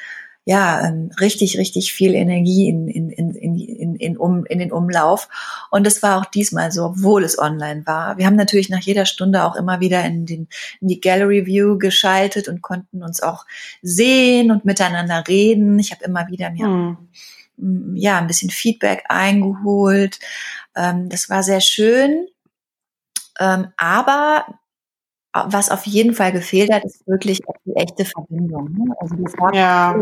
ja, 0.49 0.81
ähm, 0.81 1.11
richtig, 1.21 1.59
richtig 1.59 1.93
viel 1.93 2.15
Energie 2.15 2.71
in, 2.71 2.89
in, 2.89 3.11
in, 3.11 3.35
in, 3.35 3.97
in, 3.97 4.17
um, 4.17 4.47
in 4.47 4.59
den 4.59 4.73
Umlauf. 4.73 5.29
Und 5.71 5.87
das 5.87 6.03
war 6.03 6.19
auch 6.19 6.25
diesmal 6.25 6.73
so, 6.73 6.87
obwohl 6.87 7.23
es 7.23 7.39
online 7.39 7.83
war. 7.85 8.17
Wir 8.17 8.25
haben 8.25 8.35
natürlich 8.35 8.71
nach 8.71 8.81
jeder 8.81 9.05
Stunde 9.05 9.45
auch 9.45 9.57
immer 9.57 9.81
wieder 9.81 10.03
in, 10.07 10.25
den, 10.25 10.49
in 10.81 10.89
die 10.89 11.03
Gallery 11.03 11.45
View 11.45 11.77
geschaltet 11.77 12.49
und 12.49 12.63
konnten 12.63 13.03
uns 13.03 13.23
auch 13.23 13.45
sehen 13.83 14.51
und 14.51 14.65
miteinander 14.65 15.29
reden. 15.29 15.79
Ich 15.79 15.93
habe 15.93 16.03
immer 16.05 16.29
wieder 16.29 16.49
mir 16.49 16.97
hm. 17.59 17.95
ja 17.95 18.17
ein 18.17 18.27
bisschen 18.27 18.49
Feedback 18.49 19.05
eingeholt. 19.11 20.19
Ähm, 20.75 21.11
das 21.11 21.29
war 21.29 21.43
sehr 21.43 21.61
schön. 21.61 22.27
Ähm, 23.39 23.67
aber 23.77 24.47
was 25.33 25.71
auf 25.71 25.87
jeden 25.87 26.15
Fall 26.15 26.33
gefehlt 26.33 26.73
hat, 26.73 26.85
ist 26.85 27.07
wirklich 27.07 27.41
die 27.65 27.75
echte 27.77 28.05
Verbindung. 28.05 28.73
Ne? 28.73 28.95
Also 28.99 29.15
das 29.17 29.35
war 29.39 29.55
ja. 29.55 29.95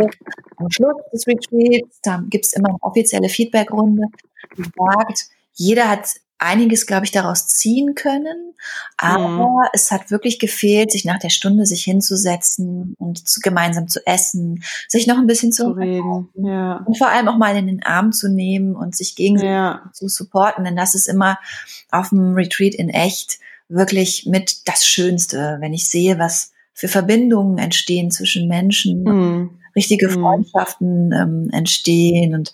am 0.57 0.71
Schluss 0.71 0.95
des 1.13 1.27
Retreats, 1.27 2.01
da 2.03 2.23
gibt 2.29 2.47
es 2.47 2.53
immer 2.53 2.69
eine 2.69 2.79
offizielle 2.81 3.29
Feedbackrunde, 3.29 4.05
die 4.57 4.63
sagt, 4.63 5.27
jeder 5.53 5.89
hat 5.89 6.09
einiges, 6.39 6.87
glaube 6.87 7.07
ich, 7.07 7.13
daraus 7.13 7.49
ziehen 7.49 7.95
können, 7.95 8.55
aber 8.99 9.29
mhm. 9.29 9.69
es 9.73 9.91
hat 9.91 10.11
wirklich 10.11 10.39
gefehlt, 10.39 10.93
sich 10.93 11.05
nach 11.05 11.19
der 11.19 11.31
Stunde 11.31 11.65
sich 11.65 11.85
hinzusetzen 11.85 12.95
und 12.99 13.27
zu, 13.27 13.41
gemeinsam 13.41 13.89
zu 13.89 14.07
essen, 14.07 14.63
sich 14.87 15.07
noch 15.07 15.17
ein 15.17 15.27
bisschen 15.27 15.51
zu, 15.53 15.65
zu 15.65 15.71
reden 15.71 16.29
ja. 16.35 16.85
und 16.85 16.99
vor 16.99 17.09
allem 17.09 17.29
auch 17.29 17.39
mal 17.39 17.57
in 17.57 17.67
den 17.67 17.83
Arm 17.83 18.13
zu 18.13 18.29
nehmen 18.29 18.77
und 18.77 18.95
sich 18.95 19.17
gegenseitig 19.17 19.51
ja. 19.51 19.91
zu 19.95 20.09
supporten, 20.09 20.65
denn 20.65 20.77
das 20.77 20.95
ist 20.95 21.09
immer 21.09 21.39
auf 21.91 22.11
dem 22.11 22.35
Retreat 22.35 22.75
in 22.75 22.91
echt 22.91 23.39
wirklich 23.69 24.27
mit 24.27 24.69
das 24.69 24.87
Schönste, 24.87 25.59
wenn 25.61 25.75
ich 25.75 25.89
sehe, 25.89 26.19
was 26.19 26.53
für 26.73 26.89
Verbindungen 26.89 27.59
entstehen 27.59 28.11
zwischen 28.11 28.49
Menschen, 28.49 29.03
mm. 29.03 29.51
richtige 29.75 30.09
mhm. 30.09 30.21
Freundschaften 30.21 31.13
ähm, 31.13 31.51
entstehen 31.51 32.35
und 32.35 32.53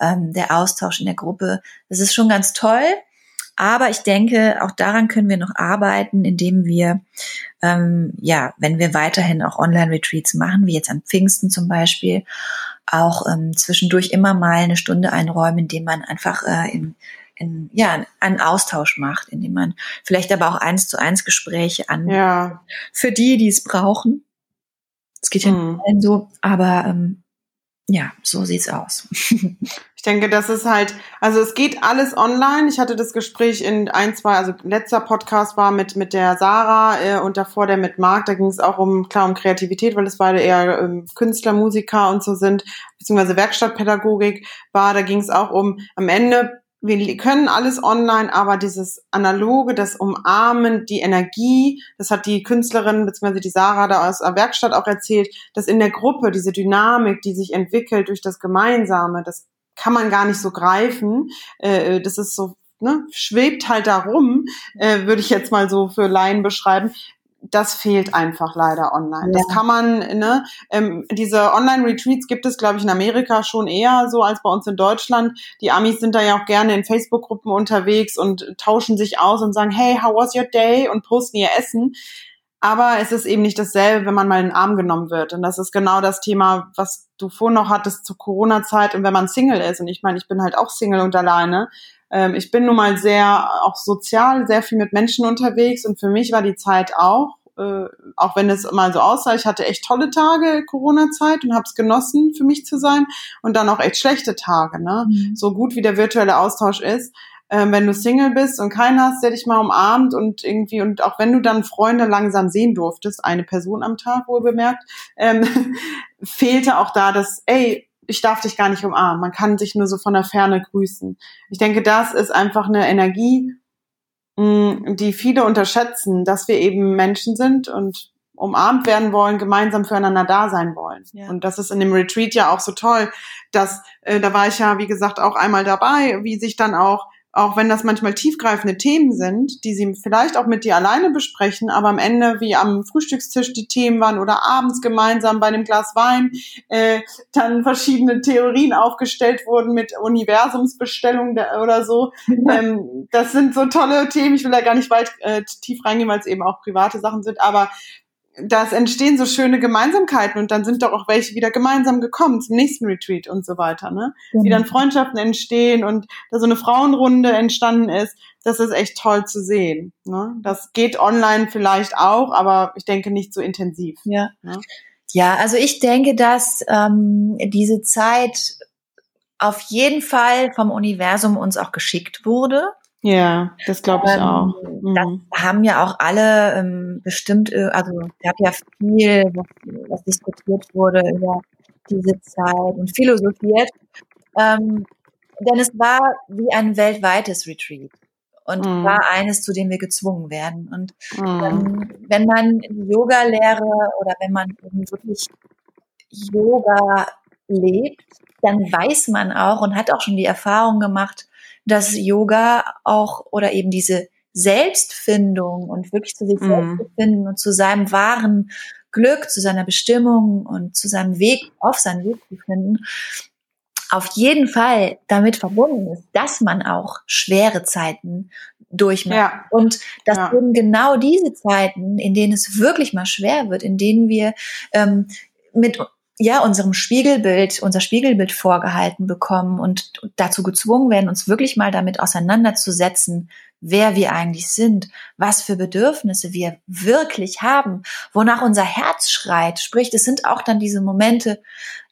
ähm, 0.00 0.32
der 0.32 0.56
Austausch 0.56 1.00
in 1.00 1.06
der 1.06 1.14
Gruppe. 1.14 1.60
Das 1.88 2.00
ist 2.00 2.14
schon 2.14 2.28
ganz 2.28 2.52
toll. 2.54 2.82
Aber 3.60 3.90
ich 3.90 3.98
denke, 3.98 4.62
auch 4.62 4.70
daran 4.70 5.08
können 5.08 5.28
wir 5.28 5.36
noch 5.36 5.50
arbeiten, 5.56 6.24
indem 6.24 6.64
wir, 6.64 7.00
ähm, 7.60 8.12
ja, 8.20 8.54
wenn 8.56 8.78
wir 8.78 8.94
weiterhin 8.94 9.42
auch 9.42 9.58
Online-Retreats 9.58 10.34
machen, 10.34 10.66
wie 10.66 10.74
jetzt 10.74 10.88
an 10.88 11.02
Pfingsten 11.02 11.50
zum 11.50 11.66
Beispiel, 11.66 12.22
auch 12.86 13.26
ähm, 13.26 13.56
zwischendurch 13.56 14.10
immer 14.10 14.32
mal 14.32 14.58
eine 14.58 14.76
Stunde 14.76 15.12
einräumen, 15.12 15.58
indem 15.58 15.82
man 15.82 16.02
einfach 16.02 16.44
äh, 16.46 16.70
in 16.72 16.94
in, 17.38 17.70
ja, 17.72 18.04
einen 18.20 18.40
Austausch 18.40 18.98
macht, 18.98 19.28
indem 19.28 19.52
man 19.52 19.74
vielleicht 20.04 20.32
aber 20.32 20.48
auch 20.48 20.56
eins 20.56 20.88
zu 20.88 20.98
eins 20.98 21.24
Gespräche 21.24 21.88
an 21.88 22.08
ja. 22.08 22.62
für 22.92 23.12
die, 23.12 23.36
die 23.36 23.48
es 23.48 23.64
brauchen. 23.64 24.24
Es 25.22 25.30
geht 25.30 25.44
ja 25.44 25.52
mhm. 25.52 25.80
nicht 25.86 26.02
so, 26.02 26.28
aber 26.40 26.84
ähm, 26.86 27.22
ja, 27.90 28.12
so 28.22 28.44
sieht's 28.44 28.68
aus. 28.68 29.08
ich 29.98 30.02
denke, 30.04 30.28
das 30.28 30.50
ist 30.50 30.66
halt, 30.66 30.94
also 31.22 31.40
es 31.40 31.54
geht 31.54 31.82
alles 31.82 32.14
online. 32.14 32.68
Ich 32.68 32.78
hatte 32.78 32.96
das 32.96 33.14
Gespräch 33.14 33.62
in 33.62 33.88
ein, 33.88 34.14
zwei, 34.14 34.34
also 34.34 34.52
letzter 34.62 35.00
Podcast 35.00 35.56
war 35.56 35.70
mit 35.70 35.96
mit 35.96 36.12
der 36.12 36.36
Sarah 36.36 37.00
äh, 37.00 37.20
und 37.20 37.38
davor 37.38 37.66
der 37.66 37.78
mit 37.78 37.98
Marc. 37.98 38.26
Da 38.26 38.34
ging 38.34 38.46
es 38.46 38.58
auch 38.58 38.76
um 38.76 39.08
klar 39.08 39.26
um 39.26 39.34
Kreativität, 39.34 39.96
weil 39.96 40.06
es 40.06 40.18
beide 40.18 40.38
eher 40.38 40.80
ähm, 40.80 41.06
Künstler, 41.14 41.54
Musiker 41.54 42.10
und 42.10 42.22
so 42.22 42.34
sind, 42.34 42.62
beziehungsweise 42.98 43.36
Werkstattpädagogik 43.36 44.46
war. 44.72 44.92
Da 44.92 45.00
ging 45.00 45.20
es 45.20 45.30
auch 45.30 45.50
um 45.50 45.78
am 45.96 46.10
Ende 46.10 46.60
wir 46.80 47.16
können 47.16 47.48
alles 47.48 47.82
online, 47.82 48.32
aber 48.32 48.56
dieses 48.56 49.04
analoge, 49.10 49.74
das 49.74 49.96
Umarmen, 49.96 50.86
die 50.86 51.00
Energie, 51.00 51.82
das 51.98 52.10
hat 52.10 52.26
die 52.26 52.42
Künstlerin 52.42 53.04
bzw. 53.04 53.40
die 53.40 53.50
Sarah 53.50 53.88
da 53.88 54.08
aus 54.08 54.20
der 54.20 54.36
Werkstatt 54.36 54.72
auch 54.72 54.86
erzählt, 54.86 55.28
dass 55.54 55.66
in 55.66 55.80
der 55.80 55.90
Gruppe 55.90 56.30
diese 56.30 56.52
Dynamik, 56.52 57.20
die 57.22 57.34
sich 57.34 57.52
entwickelt 57.52 58.08
durch 58.08 58.20
das 58.20 58.38
Gemeinsame, 58.38 59.22
das 59.24 59.46
kann 59.74 59.92
man 59.92 60.10
gar 60.10 60.24
nicht 60.24 60.40
so 60.40 60.50
greifen. 60.50 61.30
Äh, 61.58 62.00
das 62.00 62.18
ist 62.18 62.34
so 62.34 62.54
Ne, 62.80 63.04
schwebt 63.10 63.68
halt 63.68 63.88
darum, 63.88 64.44
äh, 64.78 65.06
würde 65.06 65.20
ich 65.20 65.30
jetzt 65.30 65.50
mal 65.50 65.68
so 65.68 65.88
für 65.88 66.06
Laien 66.06 66.44
beschreiben 66.44 66.94
das 67.40 67.74
fehlt 67.74 68.14
einfach 68.14 68.56
leider 68.56 68.92
online. 68.92 69.32
Ja. 69.32 69.38
Das 69.38 69.48
kann 69.54 69.66
man, 69.66 69.98
ne, 69.98 70.44
ähm, 70.70 71.06
diese 71.10 71.54
Online-Retreats 71.54 72.26
gibt 72.26 72.44
es, 72.46 72.58
glaube 72.58 72.78
ich, 72.78 72.84
in 72.84 72.90
Amerika 72.90 73.42
schon 73.42 73.68
eher 73.68 74.08
so 74.10 74.22
als 74.22 74.42
bei 74.42 74.50
uns 74.50 74.66
in 74.66 74.76
Deutschland. 74.76 75.38
Die 75.60 75.70
Amis 75.70 76.00
sind 76.00 76.14
da 76.14 76.22
ja 76.22 76.36
auch 76.36 76.46
gerne 76.46 76.74
in 76.74 76.84
Facebook-Gruppen 76.84 77.52
unterwegs 77.52 78.18
und 78.18 78.54
tauschen 78.58 78.96
sich 78.96 79.20
aus 79.20 79.42
und 79.42 79.52
sagen, 79.52 79.70
hey, 79.70 79.98
how 80.02 80.14
was 80.14 80.34
your 80.34 80.44
day? 80.44 80.88
und 80.88 81.04
posten 81.04 81.38
ihr 81.38 81.50
Essen. 81.58 81.94
Aber 82.60 82.96
es 83.00 83.12
ist 83.12 83.24
eben 83.24 83.42
nicht 83.42 83.58
dasselbe, 83.58 84.06
wenn 84.06 84.14
man 84.14 84.26
mal 84.26 84.40
in 84.40 84.46
den 84.46 84.54
Arm 84.54 84.76
genommen 84.76 85.10
wird. 85.10 85.32
Und 85.32 85.42
das 85.42 85.58
ist 85.58 85.70
genau 85.70 86.00
das 86.00 86.20
Thema, 86.20 86.72
was 86.76 87.08
du 87.16 87.28
vorhin 87.28 87.54
noch 87.54 87.68
hattest 87.68 88.04
zur 88.04 88.18
Corona-Zeit 88.18 88.94
und 88.94 89.04
wenn 89.04 89.12
man 89.12 89.28
Single 89.28 89.60
ist. 89.60 89.80
Und 89.80 89.86
ich 89.86 90.02
meine, 90.02 90.18
ich 90.18 90.26
bin 90.26 90.42
halt 90.42 90.58
auch 90.58 90.70
Single 90.70 91.00
und 91.00 91.14
alleine. 91.14 91.68
Ähm, 92.10 92.34
ich 92.34 92.50
bin 92.50 92.66
nun 92.66 92.76
mal 92.76 92.96
sehr 92.96 93.50
auch 93.62 93.76
sozial, 93.76 94.46
sehr 94.46 94.62
viel 94.62 94.78
mit 94.78 94.92
Menschen 94.92 95.26
unterwegs 95.26 95.84
und 95.84 95.98
für 96.00 96.08
mich 96.08 96.32
war 96.32 96.42
die 96.42 96.54
Zeit 96.54 96.92
auch, 96.96 97.36
äh, 97.58 97.84
auch 98.16 98.36
wenn 98.36 98.48
es 98.50 98.70
mal 98.70 98.92
so 98.92 99.00
aussah, 99.00 99.34
ich 99.34 99.46
hatte 99.46 99.66
echt 99.66 99.84
tolle 99.84 100.10
Tage 100.10 100.64
Corona-Zeit 100.64 101.44
und 101.44 101.54
habe 101.54 101.64
es 101.66 101.74
genossen, 101.74 102.32
für 102.36 102.44
mich 102.44 102.64
zu 102.64 102.78
sein 102.78 103.06
und 103.42 103.56
dann 103.56 103.68
auch 103.68 103.80
echt 103.80 103.96
schlechte 103.96 104.36
Tage. 104.36 104.82
Ne? 104.82 105.06
Mhm. 105.08 105.36
So 105.36 105.52
gut 105.52 105.74
wie 105.74 105.82
der 105.82 105.96
virtuelle 105.96 106.38
Austausch 106.38 106.80
ist, 106.80 107.14
ähm, 107.50 107.72
wenn 107.72 107.86
du 107.86 107.94
Single 107.94 108.30
bist 108.30 108.60
und 108.60 108.70
keinen 108.70 109.00
hast, 109.00 109.22
der 109.22 109.30
dich 109.30 109.46
mal 109.46 109.58
umarmt 109.58 110.14
und 110.14 110.44
irgendwie, 110.44 110.82
und 110.82 111.02
auch 111.02 111.18
wenn 111.18 111.32
du 111.32 111.40
dann 111.40 111.64
Freunde 111.64 112.04
langsam 112.04 112.50
sehen 112.50 112.74
durftest, 112.74 113.24
eine 113.24 113.42
Person 113.42 113.82
am 113.82 113.96
Tag 113.96 114.28
wohl 114.28 114.42
bemerkt, 114.42 114.84
ähm, 115.16 115.42
fehlte 116.22 116.78
auch 116.78 116.92
da 116.92 117.12
das, 117.12 117.42
ey, 117.46 117.87
ich 118.08 118.22
darf 118.22 118.40
dich 118.40 118.56
gar 118.56 118.70
nicht 118.70 118.84
umarmen. 118.84 119.20
Man 119.20 119.32
kann 119.32 119.58
sich 119.58 119.74
nur 119.74 119.86
so 119.86 119.98
von 119.98 120.14
der 120.14 120.24
Ferne 120.24 120.62
grüßen. 120.62 121.18
Ich 121.50 121.58
denke, 121.58 121.82
das 121.82 122.14
ist 122.14 122.34
einfach 122.34 122.66
eine 122.66 122.88
Energie, 122.88 123.54
mm, 124.36 124.96
die 124.96 125.12
viele 125.12 125.44
unterschätzen, 125.44 126.24
dass 126.24 126.48
wir 126.48 126.56
eben 126.56 126.96
Menschen 126.96 127.36
sind 127.36 127.68
und 127.68 128.10
umarmt 128.34 128.86
werden 128.86 129.12
wollen, 129.12 129.38
gemeinsam 129.38 129.84
füreinander 129.84 130.24
da 130.24 130.48
sein 130.48 130.74
wollen. 130.74 131.04
Ja. 131.12 131.28
Und 131.28 131.44
das 131.44 131.58
ist 131.58 131.70
in 131.70 131.80
dem 131.80 131.92
Retreat 131.92 132.34
ja 132.34 132.50
auch 132.50 132.60
so 132.60 132.72
toll, 132.72 133.10
dass 133.52 133.82
äh, 134.02 134.20
da 134.20 134.32
war 134.32 134.48
ich 134.48 134.58
ja, 134.58 134.78
wie 134.78 134.86
gesagt, 134.86 135.20
auch 135.20 135.34
einmal 135.34 135.64
dabei, 135.64 136.20
wie 136.22 136.38
sich 136.38 136.56
dann 136.56 136.74
auch 136.74 137.06
auch 137.32 137.56
wenn 137.56 137.68
das 137.68 137.84
manchmal 137.84 138.14
tiefgreifende 138.14 138.78
Themen 138.78 139.12
sind, 139.12 139.62
die 139.64 139.74
sie 139.74 139.94
vielleicht 140.02 140.36
auch 140.36 140.46
mit 140.46 140.64
dir 140.64 140.76
alleine 140.76 141.10
besprechen, 141.10 141.68
aber 141.68 141.88
am 141.88 141.98
Ende 141.98 142.40
wie 142.40 142.56
am 142.56 142.84
Frühstückstisch 142.84 143.52
die 143.52 143.68
Themen 143.68 144.00
waren 144.00 144.18
oder 144.18 144.44
abends 144.44 144.80
gemeinsam 144.80 145.38
bei 145.38 145.48
einem 145.48 145.64
Glas 145.64 145.92
Wein, 145.94 146.30
äh, 146.68 147.00
dann 147.32 147.62
verschiedene 147.62 148.22
Theorien 148.22 148.72
aufgestellt 148.72 149.42
wurden 149.46 149.74
mit 149.74 149.92
Universumsbestellung 150.00 151.36
oder 151.62 151.84
so. 151.84 152.12
ähm, 152.28 153.08
das 153.10 153.32
sind 153.32 153.54
so 153.54 153.66
tolle 153.66 154.08
Themen. 154.08 154.34
Ich 154.34 154.44
will 154.44 154.50
da 154.50 154.60
gar 154.60 154.74
nicht 154.74 154.90
weit 154.90 155.12
äh, 155.20 155.42
tief 155.60 155.84
reingehen, 155.84 156.08
weil 156.08 156.20
es 156.20 156.26
eben 156.26 156.42
auch 156.42 156.62
private 156.62 156.98
Sachen 156.98 157.22
sind, 157.22 157.40
aber 157.40 157.70
das 158.42 158.72
entstehen 158.72 159.18
so 159.18 159.26
schöne 159.26 159.60
Gemeinsamkeiten 159.60 160.40
und 160.40 160.50
dann 160.50 160.64
sind 160.64 160.82
doch 160.82 160.92
auch 160.92 161.08
welche 161.08 161.34
wieder 161.34 161.50
gemeinsam 161.50 162.00
gekommen 162.00 162.40
zum 162.40 162.56
nächsten 162.56 162.86
Retreat 162.86 163.28
und 163.28 163.44
so 163.44 163.58
weiter, 163.58 163.90
ne? 163.90 164.14
Mhm. 164.32 164.44
Wie 164.44 164.50
dann 164.50 164.64
Freundschaften 164.64 165.18
entstehen 165.18 165.84
und 165.84 166.06
da 166.30 166.38
so 166.38 166.44
eine 166.44 166.56
Frauenrunde 166.56 167.32
entstanden 167.32 167.88
ist, 167.88 168.16
das 168.44 168.60
ist 168.60 168.72
echt 168.72 168.98
toll 168.98 169.24
zu 169.24 169.42
sehen. 169.42 169.92
Ne? 170.04 170.34
Das 170.42 170.72
geht 170.72 170.98
online 170.98 171.48
vielleicht 171.50 171.96
auch, 171.96 172.32
aber 172.32 172.72
ich 172.76 172.84
denke 172.84 173.10
nicht 173.10 173.34
so 173.34 173.40
intensiv. 173.40 173.98
Ja. 174.04 174.30
Ne? 174.42 174.58
Ja, 175.12 175.36
also 175.36 175.56
ich 175.56 175.80
denke, 175.80 176.14
dass 176.14 176.62
ähm, 176.68 177.36
diese 177.38 177.80
Zeit 177.82 178.56
auf 179.38 179.60
jeden 179.68 180.02
Fall 180.02 180.52
vom 180.52 180.70
Universum 180.70 181.36
uns 181.36 181.56
auch 181.56 181.72
geschickt 181.72 182.24
wurde. 182.24 182.72
Ja, 183.02 183.56
das 183.66 183.82
glaube 183.82 184.06
ich 184.06 184.14
ähm, 184.14 184.22
auch. 184.22 184.62
Mhm. 184.62 184.94
Das 184.94 185.42
haben 185.42 185.64
ja 185.64 185.84
auch 185.84 185.96
alle 185.98 186.54
ähm, 186.54 187.00
bestimmt, 187.04 187.52
äh, 187.52 187.68
also 187.72 187.92
es 188.00 188.18
gab 188.20 188.34
ja 188.40 188.50
viel, 188.78 189.24
was, 189.34 189.46
was, 189.88 190.04
diskutiert 190.04 190.66
wurde 190.74 191.02
über 191.14 191.40
diese 191.88 192.20
Zeit 192.20 192.76
und 192.76 192.94
philosophiert. 192.94 193.70
Ähm, 194.36 194.84
denn 195.40 195.60
es 195.60 195.70
war 195.78 196.00
wie 196.28 196.52
ein 196.52 196.76
weltweites 196.76 197.46
Retreat 197.46 197.92
und 198.44 198.66
mhm. 198.66 198.84
war 198.84 199.00
eines, 199.12 199.42
zu 199.42 199.52
dem 199.52 199.70
wir 199.70 199.78
gezwungen 199.78 200.30
werden. 200.30 200.68
Und 200.72 200.94
mhm. 201.18 201.44
ähm, 201.44 201.90
wenn 202.08 202.24
man 202.24 202.60
Yoga-Lehre 202.62 203.90
oder 204.00 204.14
wenn 204.20 204.32
man 204.32 204.48
wirklich 204.60 205.26
Yoga 206.10 207.06
lebt, 207.46 208.02
dann 208.42 208.58
weiß 208.60 209.08
man 209.08 209.32
auch 209.32 209.60
und 209.60 209.76
hat 209.76 209.92
auch 209.92 210.00
schon 210.00 210.16
die 210.16 210.24
Erfahrung 210.24 210.80
gemacht, 210.80 211.28
dass 211.64 211.96
Yoga 211.96 212.64
auch 212.84 213.26
oder 213.30 213.52
eben 213.52 213.70
diese 213.70 214.08
Selbstfindung 214.32 215.68
und 215.68 215.92
wirklich 215.92 216.14
zu 216.14 216.26
sich 216.26 216.38
selbst 216.38 216.66
mhm. 216.66 216.78
zu 216.78 216.90
finden 216.96 217.26
und 217.26 217.38
zu 217.38 217.52
seinem 217.52 217.90
wahren 217.90 218.50
Glück, 218.92 219.30
zu 219.30 219.40
seiner 219.40 219.64
Bestimmung 219.64 220.46
und 220.46 220.76
zu 220.76 220.88
seinem 220.88 221.18
Weg, 221.18 221.50
auf 221.60 221.78
seinen 221.78 222.04
Weg 222.04 222.16
zu 222.28 222.36
finden, 222.36 222.78
auf 223.90 224.10
jeden 224.14 224.48
Fall 224.48 224.98
damit 225.08 225.36
verbunden 225.36 225.92
ist, 225.92 226.04
dass 226.12 226.40
man 226.40 226.62
auch 226.62 226.98
schwere 227.06 227.62
Zeiten 227.62 228.30
durchmacht. 228.70 229.16
Ja. 229.16 229.44
Und 229.50 229.80
dass 230.04 230.18
ja. 230.18 230.32
eben 230.34 230.52
genau 230.52 230.96
diese 230.96 231.32
Zeiten, 231.32 231.98
in 231.98 232.14
denen 232.14 232.32
es 232.32 232.58
wirklich 232.58 232.92
mal 232.92 233.06
schwer 233.06 233.48
wird, 233.48 233.62
in 233.62 233.78
denen 233.78 234.08
wir 234.08 234.34
ähm, 234.72 235.08
mit 235.54 235.78
ja, 236.18 236.42
unserem 236.42 236.72
Spiegelbild, 236.72 237.62
unser 237.62 237.80
Spiegelbild 237.80 238.32
vorgehalten 238.32 239.06
bekommen 239.06 239.60
und 239.60 239.92
dazu 240.16 240.42
gezwungen 240.42 240.90
werden, 240.90 241.08
uns 241.08 241.28
wirklich 241.28 241.56
mal 241.56 241.70
damit 241.70 242.00
auseinanderzusetzen, 242.00 243.30
wer 243.60 243.96
wir 243.96 244.12
eigentlich 244.12 244.48
sind, 244.48 244.88
was 245.16 245.42
für 245.42 245.56
Bedürfnisse 245.56 246.32
wir 246.32 246.58
wirklich 246.66 247.42
haben, 247.42 247.82
wonach 248.12 248.42
unser 248.42 248.64
Herz 248.64 249.10
schreit. 249.10 249.60
Sprich, 249.60 249.92
es 249.92 250.04
sind 250.04 250.24
auch 250.24 250.42
dann 250.42 250.60
diese 250.60 250.80
Momente, 250.80 251.40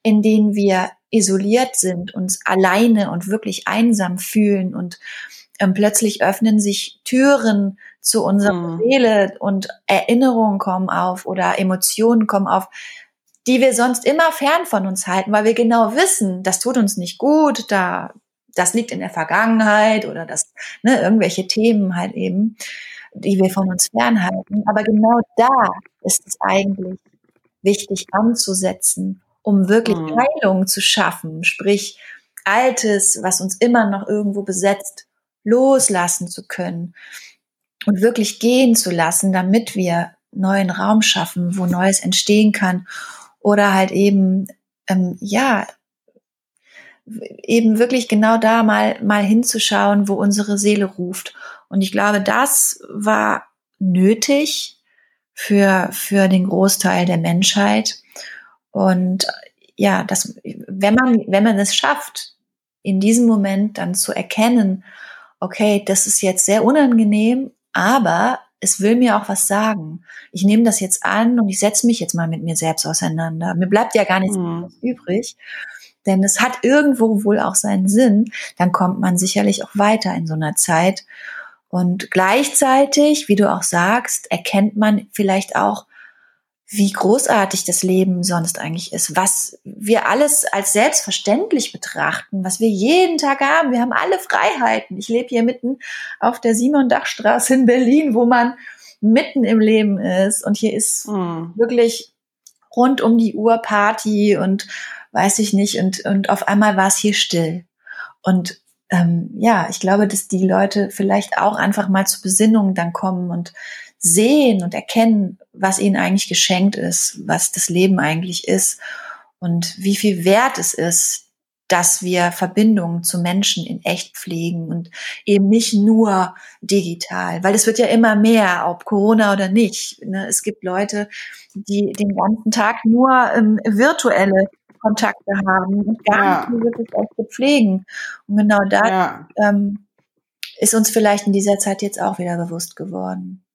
in 0.02 0.22
denen 0.22 0.54
wir 0.54 0.90
isoliert 1.10 1.76
sind, 1.76 2.14
uns 2.14 2.40
alleine 2.44 3.10
und 3.10 3.28
wirklich 3.28 3.68
einsam 3.68 4.18
fühlen 4.18 4.74
und 4.74 4.98
ähm, 5.60 5.72
plötzlich 5.72 6.22
öffnen 6.22 6.60
sich 6.60 7.00
Türen 7.04 7.78
zu 8.00 8.24
unserer 8.24 8.52
mhm. 8.52 8.78
Seele 8.78 9.34
und 9.40 9.68
Erinnerungen 9.86 10.58
kommen 10.58 10.90
auf 10.90 11.26
oder 11.26 11.58
Emotionen 11.58 12.26
kommen 12.26 12.46
auf, 12.46 12.68
die 13.46 13.60
wir 13.60 13.74
sonst 13.74 14.04
immer 14.04 14.32
fern 14.32 14.66
von 14.66 14.86
uns 14.86 15.06
halten, 15.06 15.32
weil 15.32 15.44
wir 15.44 15.54
genau 15.54 15.94
wissen, 15.94 16.42
das 16.42 16.58
tut 16.58 16.76
uns 16.76 16.96
nicht 16.96 17.18
gut, 17.18 17.70
da, 17.70 18.12
das 18.54 18.74
liegt 18.74 18.90
in 18.90 18.98
der 18.98 19.10
Vergangenheit 19.10 20.04
oder 20.06 20.26
das, 20.26 20.52
ne, 20.82 21.00
irgendwelche 21.00 21.46
Themen 21.46 21.96
halt 21.96 22.14
eben, 22.14 22.56
die 23.14 23.38
wir 23.40 23.50
von 23.50 23.68
uns 23.68 23.88
fernhalten. 23.88 24.64
Aber 24.66 24.82
genau 24.82 25.20
da 25.36 25.48
ist 26.02 26.26
es 26.26 26.36
eigentlich 26.40 26.98
wichtig 27.62 28.06
anzusetzen, 28.12 29.22
um 29.42 29.68
wirklich 29.68 29.96
mhm. 29.96 30.16
Heilung 30.16 30.66
zu 30.66 30.80
schaffen, 30.80 31.44
sprich 31.44 32.00
Altes, 32.44 33.18
was 33.22 33.40
uns 33.40 33.56
immer 33.56 33.90
noch 33.90 34.06
irgendwo 34.08 34.42
besetzt, 34.42 35.06
loslassen 35.42 36.28
zu 36.28 36.46
können 36.46 36.94
und 37.86 38.00
wirklich 38.00 38.40
gehen 38.40 38.74
zu 38.74 38.90
lassen, 38.90 39.32
damit 39.32 39.74
wir 39.74 40.12
neuen 40.32 40.70
Raum 40.70 41.02
schaffen, 41.02 41.56
wo 41.56 41.66
Neues 41.66 42.00
entstehen 42.00 42.52
kann 42.52 42.86
oder 43.46 43.72
halt 43.72 43.92
eben, 43.92 44.48
ähm, 44.88 45.16
ja, 45.20 45.68
eben 47.44 47.78
wirklich 47.78 48.08
genau 48.08 48.38
da 48.38 48.64
mal, 48.64 49.00
mal 49.04 49.22
hinzuschauen, 49.22 50.08
wo 50.08 50.14
unsere 50.14 50.58
Seele 50.58 50.86
ruft. 50.86 51.32
Und 51.68 51.80
ich 51.80 51.92
glaube, 51.92 52.20
das 52.20 52.80
war 52.88 53.46
nötig 53.78 54.80
für, 55.32 55.90
für 55.92 56.26
den 56.26 56.48
Großteil 56.48 57.06
der 57.06 57.18
Menschheit. 57.18 58.02
Und 58.72 59.28
ja, 59.76 60.02
das, 60.02 60.34
wenn 60.42 60.96
man, 60.96 61.22
wenn 61.28 61.44
man 61.44 61.56
es 61.60 61.76
schafft, 61.76 62.34
in 62.82 62.98
diesem 62.98 63.26
Moment 63.26 63.78
dann 63.78 63.94
zu 63.94 64.12
erkennen, 64.12 64.82
okay, 65.38 65.84
das 65.86 66.08
ist 66.08 66.20
jetzt 66.20 66.46
sehr 66.46 66.64
unangenehm, 66.64 67.52
aber 67.72 68.40
es 68.60 68.80
will 68.80 68.96
mir 68.96 69.16
auch 69.16 69.28
was 69.28 69.46
sagen. 69.46 70.04
Ich 70.32 70.44
nehme 70.44 70.62
das 70.62 70.80
jetzt 70.80 71.04
an 71.04 71.38
und 71.38 71.48
ich 71.48 71.58
setze 71.58 71.86
mich 71.86 72.00
jetzt 72.00 72.14
mal 72.14 72.28
mit 72.28 72.42
mir 72.42 72.56
selbst 72.56 72.86
auseinander. 72.86 73.54
Mir 73.54 73.66
bleibt 73.66 73.94
ja 73.94 74.04
gar 74.04 74.20
nichts 74.20 74.36
mhm. 74.36 74.72
übrig, 74.80 75.36
denn 76.06 76.24
es 76.24 76.40
hat 76.40 76.58
irgendwo 76.62 77.24
wohl 77.24 77.38
auch 77.38 77.54
seinen 77.54 77.88
Sinn. 77.88 78.32
Dann 78.56 78.72
kommt 78.72 79.00
man 79.00 79.18
sicherlich 79.18 79.64
auch 79.64 79.70
weiter 79.74 80.14
in 80.14 80.26
so 80.26 80.34
einer 80.34 80.54
Zeit. 80.54 81.04
Und 81.68 82.10
gleichzeitig, 82.10 83.28
wie 83.28 83.36
du 83.36 83.52
auch 83.52 83.62
sagst, 83.62 84.30
erkennt 84.30 84.76
man 84.76 85.08
vielleicht 85.12 85.56
auch, 85.56 85.86
wie 86.68 86.90
großartig 86.90 87.64
das 87.64 87.82
Leben 87.84 88.24
sonst 88.24 88.58
eigentlich 88.58 88.92
ist, 88.92 89.14
was 89.14 89.58
wir 89.62 90.08
alles 90.08 90.44
als 90.44 90.72
selbstverständlich 90.72 91.72
betrachten, 91.72 92.42
was 92.44 92.58
wir 92.58 92.68
jeden 92.68 93.18
Tag 93.18 93.40
haben. 93.40 93.70
Wir 93.70 93.80
haben 93.80 93.92
alle 93.92 94.18
Freiheiten. 94.18 94.98
Ich 94.98 95.08
lebe 95.08 95.28
hier 95.28 95.44
mitten 95.44 95.78
auf 96.18 96.40
der 96.40 96.56
Simon-Dach-Straße 96.56 97.54
in 97.54 97.66
Berlin, 97.66 98.14
wo 98.14 98.26
man 98.26 98.54
mitten 99.00 99.44
im 99.44 99.60
Leben 99.60 99.98
ist. 99.98 100.44
Und 100.44 100.56
hier 100.56 100.74
ist 100.74 101.06
mhm. 101.06 101.52
wirklich 101.54 102.12
rund 102.74 103.00
um 103.00 103.16
die 103.16 103.34
Uhr 103.34 103.58
Party 103.58 104.36
und 104.36 104.66
weiß 105.12 105.38
ich 105.38 105.52
nicht. 105.52 105.78
Und, 105.78 106.04
und 106.04 106.30
auf 106.30 106.48
einmal 106.48 106.76
war 106.76 106.88
es 106.88 106.96
hier 106.96 107.14
still. 107.14 107.64
Und 108.22 108.60
ähm, 108.90 109.30
ja, 109.36 109.68
ich 109.70 109.78
glaube, 109.78 110.08
dass 110.08 110.26
die 110.26 110.46
Leute 110.46 110.90
vielleicht 110.90 111.38
auch 111.38 111.54
einfach 111.54 111.88
mal 111.88 112.06
zur 112.06 112.22
Besinnung 112.22 112.74
dann 112.74 112.92
kommen 112.92 113.30
und 113.30 113.52
sehen 113.98 114.62
und 114.62 114.74
erkennen, 114.74 115.38
was 115.58 115.78
ihnen 115.78 115.96
eigentlich 115.96 116.28
geschenkt 116.28 116.76
ist, 116.76 117.20
was 117.26 117.52
das 117.52 117.68
Leben 117.68 117.98
eigentlich 117.98 118.46
ist 118.48 118.80
und 119.38 119.74
wie 119.78 119.96
viel 119.96 120.24
wert 120.24 120.58
es 120.58 120.74
ist, 120.74 121.26
dass 121.68 122.02
wir 122.02 122.30
Verbindungen 122.30 123.02
zu 123.02 123.20
Menschen 123.20 123.66
in 123.66 123.82
echt 123.84 124.16
pflegen 124.16 124.68
und 124.68 124.90
eben 125.24 125.48
nicht 125.48 125.74
nur 125.74 126.34
digital, 126.60 127.42
weil 127.42 127.54
es 127.54 127.66
wird 127.66 127.78
ja 127.78 127.86
immer 127.86 128.14
mehr, 128.14 128.66
ob 128.68 128.84
Corona 128.84 129.32
oder 129.32 129.48
nicht. 129.48 130.04
Ne? 130.04 130.26
Es 130.28 130.42
gibt 130.42 130.62
Leute, 130.62 131.08
die 131.54 131.92
den 131.92 132.14
ganzen 132.14 132.50
Tag 132.50 132.84
nur 132.84 133.10
ähm, 133.34 133.58
virtuelle 133.64 134.48
Kontakte 134.80 135.32
haben 135.46 135.82
und 135.82 136.04
gar 136.04 136.24
ja. 136.24 136.50
nicht 136.50 136.62
wirklich 136.62 136.88
echt 136.92 137.32
pflegen. 137.32 137.84
Und 138.28 138.36
genau 138.36 138.60
da 138.68 138.86
ja. 138.86 139.28
ähm, 139.36 139.86
ist 140.58 140.74
uns 140.74 140.90
vielleicht 140.90 141.26
in 141.26 141.32
dieser 141.32 141.58
Zeit 141.58 141.82
jetzt 141.82 142.00
auch 142.00 142.18
wieder 142.18 142.36
bewusst 142.36 142.76
geworden. 142.76 143.45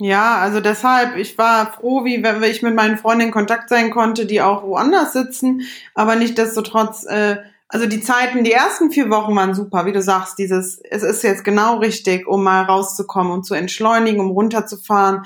Ja, 0.00 0.38
also 0.38 0.60
deshalb, 0.60 1.16
ich 1.16 1.38
war 1.38 1.72
froh, 1.72 2.04
wie 2.04 2.22
wenn 2.22 2.42
ich 2.42 2.62
mit 2.62 2.74
meinen 2.74 2.98
Freunden 2.98 3.26
in 3.26 3.30
Kontakt 3.30 3.68
sein 3.68 3.90
konnte, 3.90 4.26
die 4.26 4.40
auch 4.42 4.64
woanders 4.64 5.12
sitzen, 5.12 5.62
aber 5.94 6.16
nicht 6.16 6.36
destotrotz, 6.36 7.04
äh, 7.04 7.36
also 7.68 7.86
die 7.86 8.00
Zeiten, 8.00 8.44
die 8.44 8.52
ersten 8.52 8.90
vier 8.90 9.08
Wochen 9.10 9.34
waren 9.36 9.54
super, 9.54 9.86
wie 9.86 9.92
du 9.92 10.02
sagst, 10.02 10.38
dieses, 10.38 10.80
es 10.90 11.02
ist 11.02 11.22
jetzt 11.22 11.44
genau 11.44 11.78
richtig, 11.78 12.26
um 12.26 12.42
mal 12.42 12.62
rauszukommen, 12.62 13.32
um 13.32 13.42
zu 13.44 13.54
entschleunigen, 13.54 14.20
um 14.20 14.30
runterzufahren, 14.32 15.22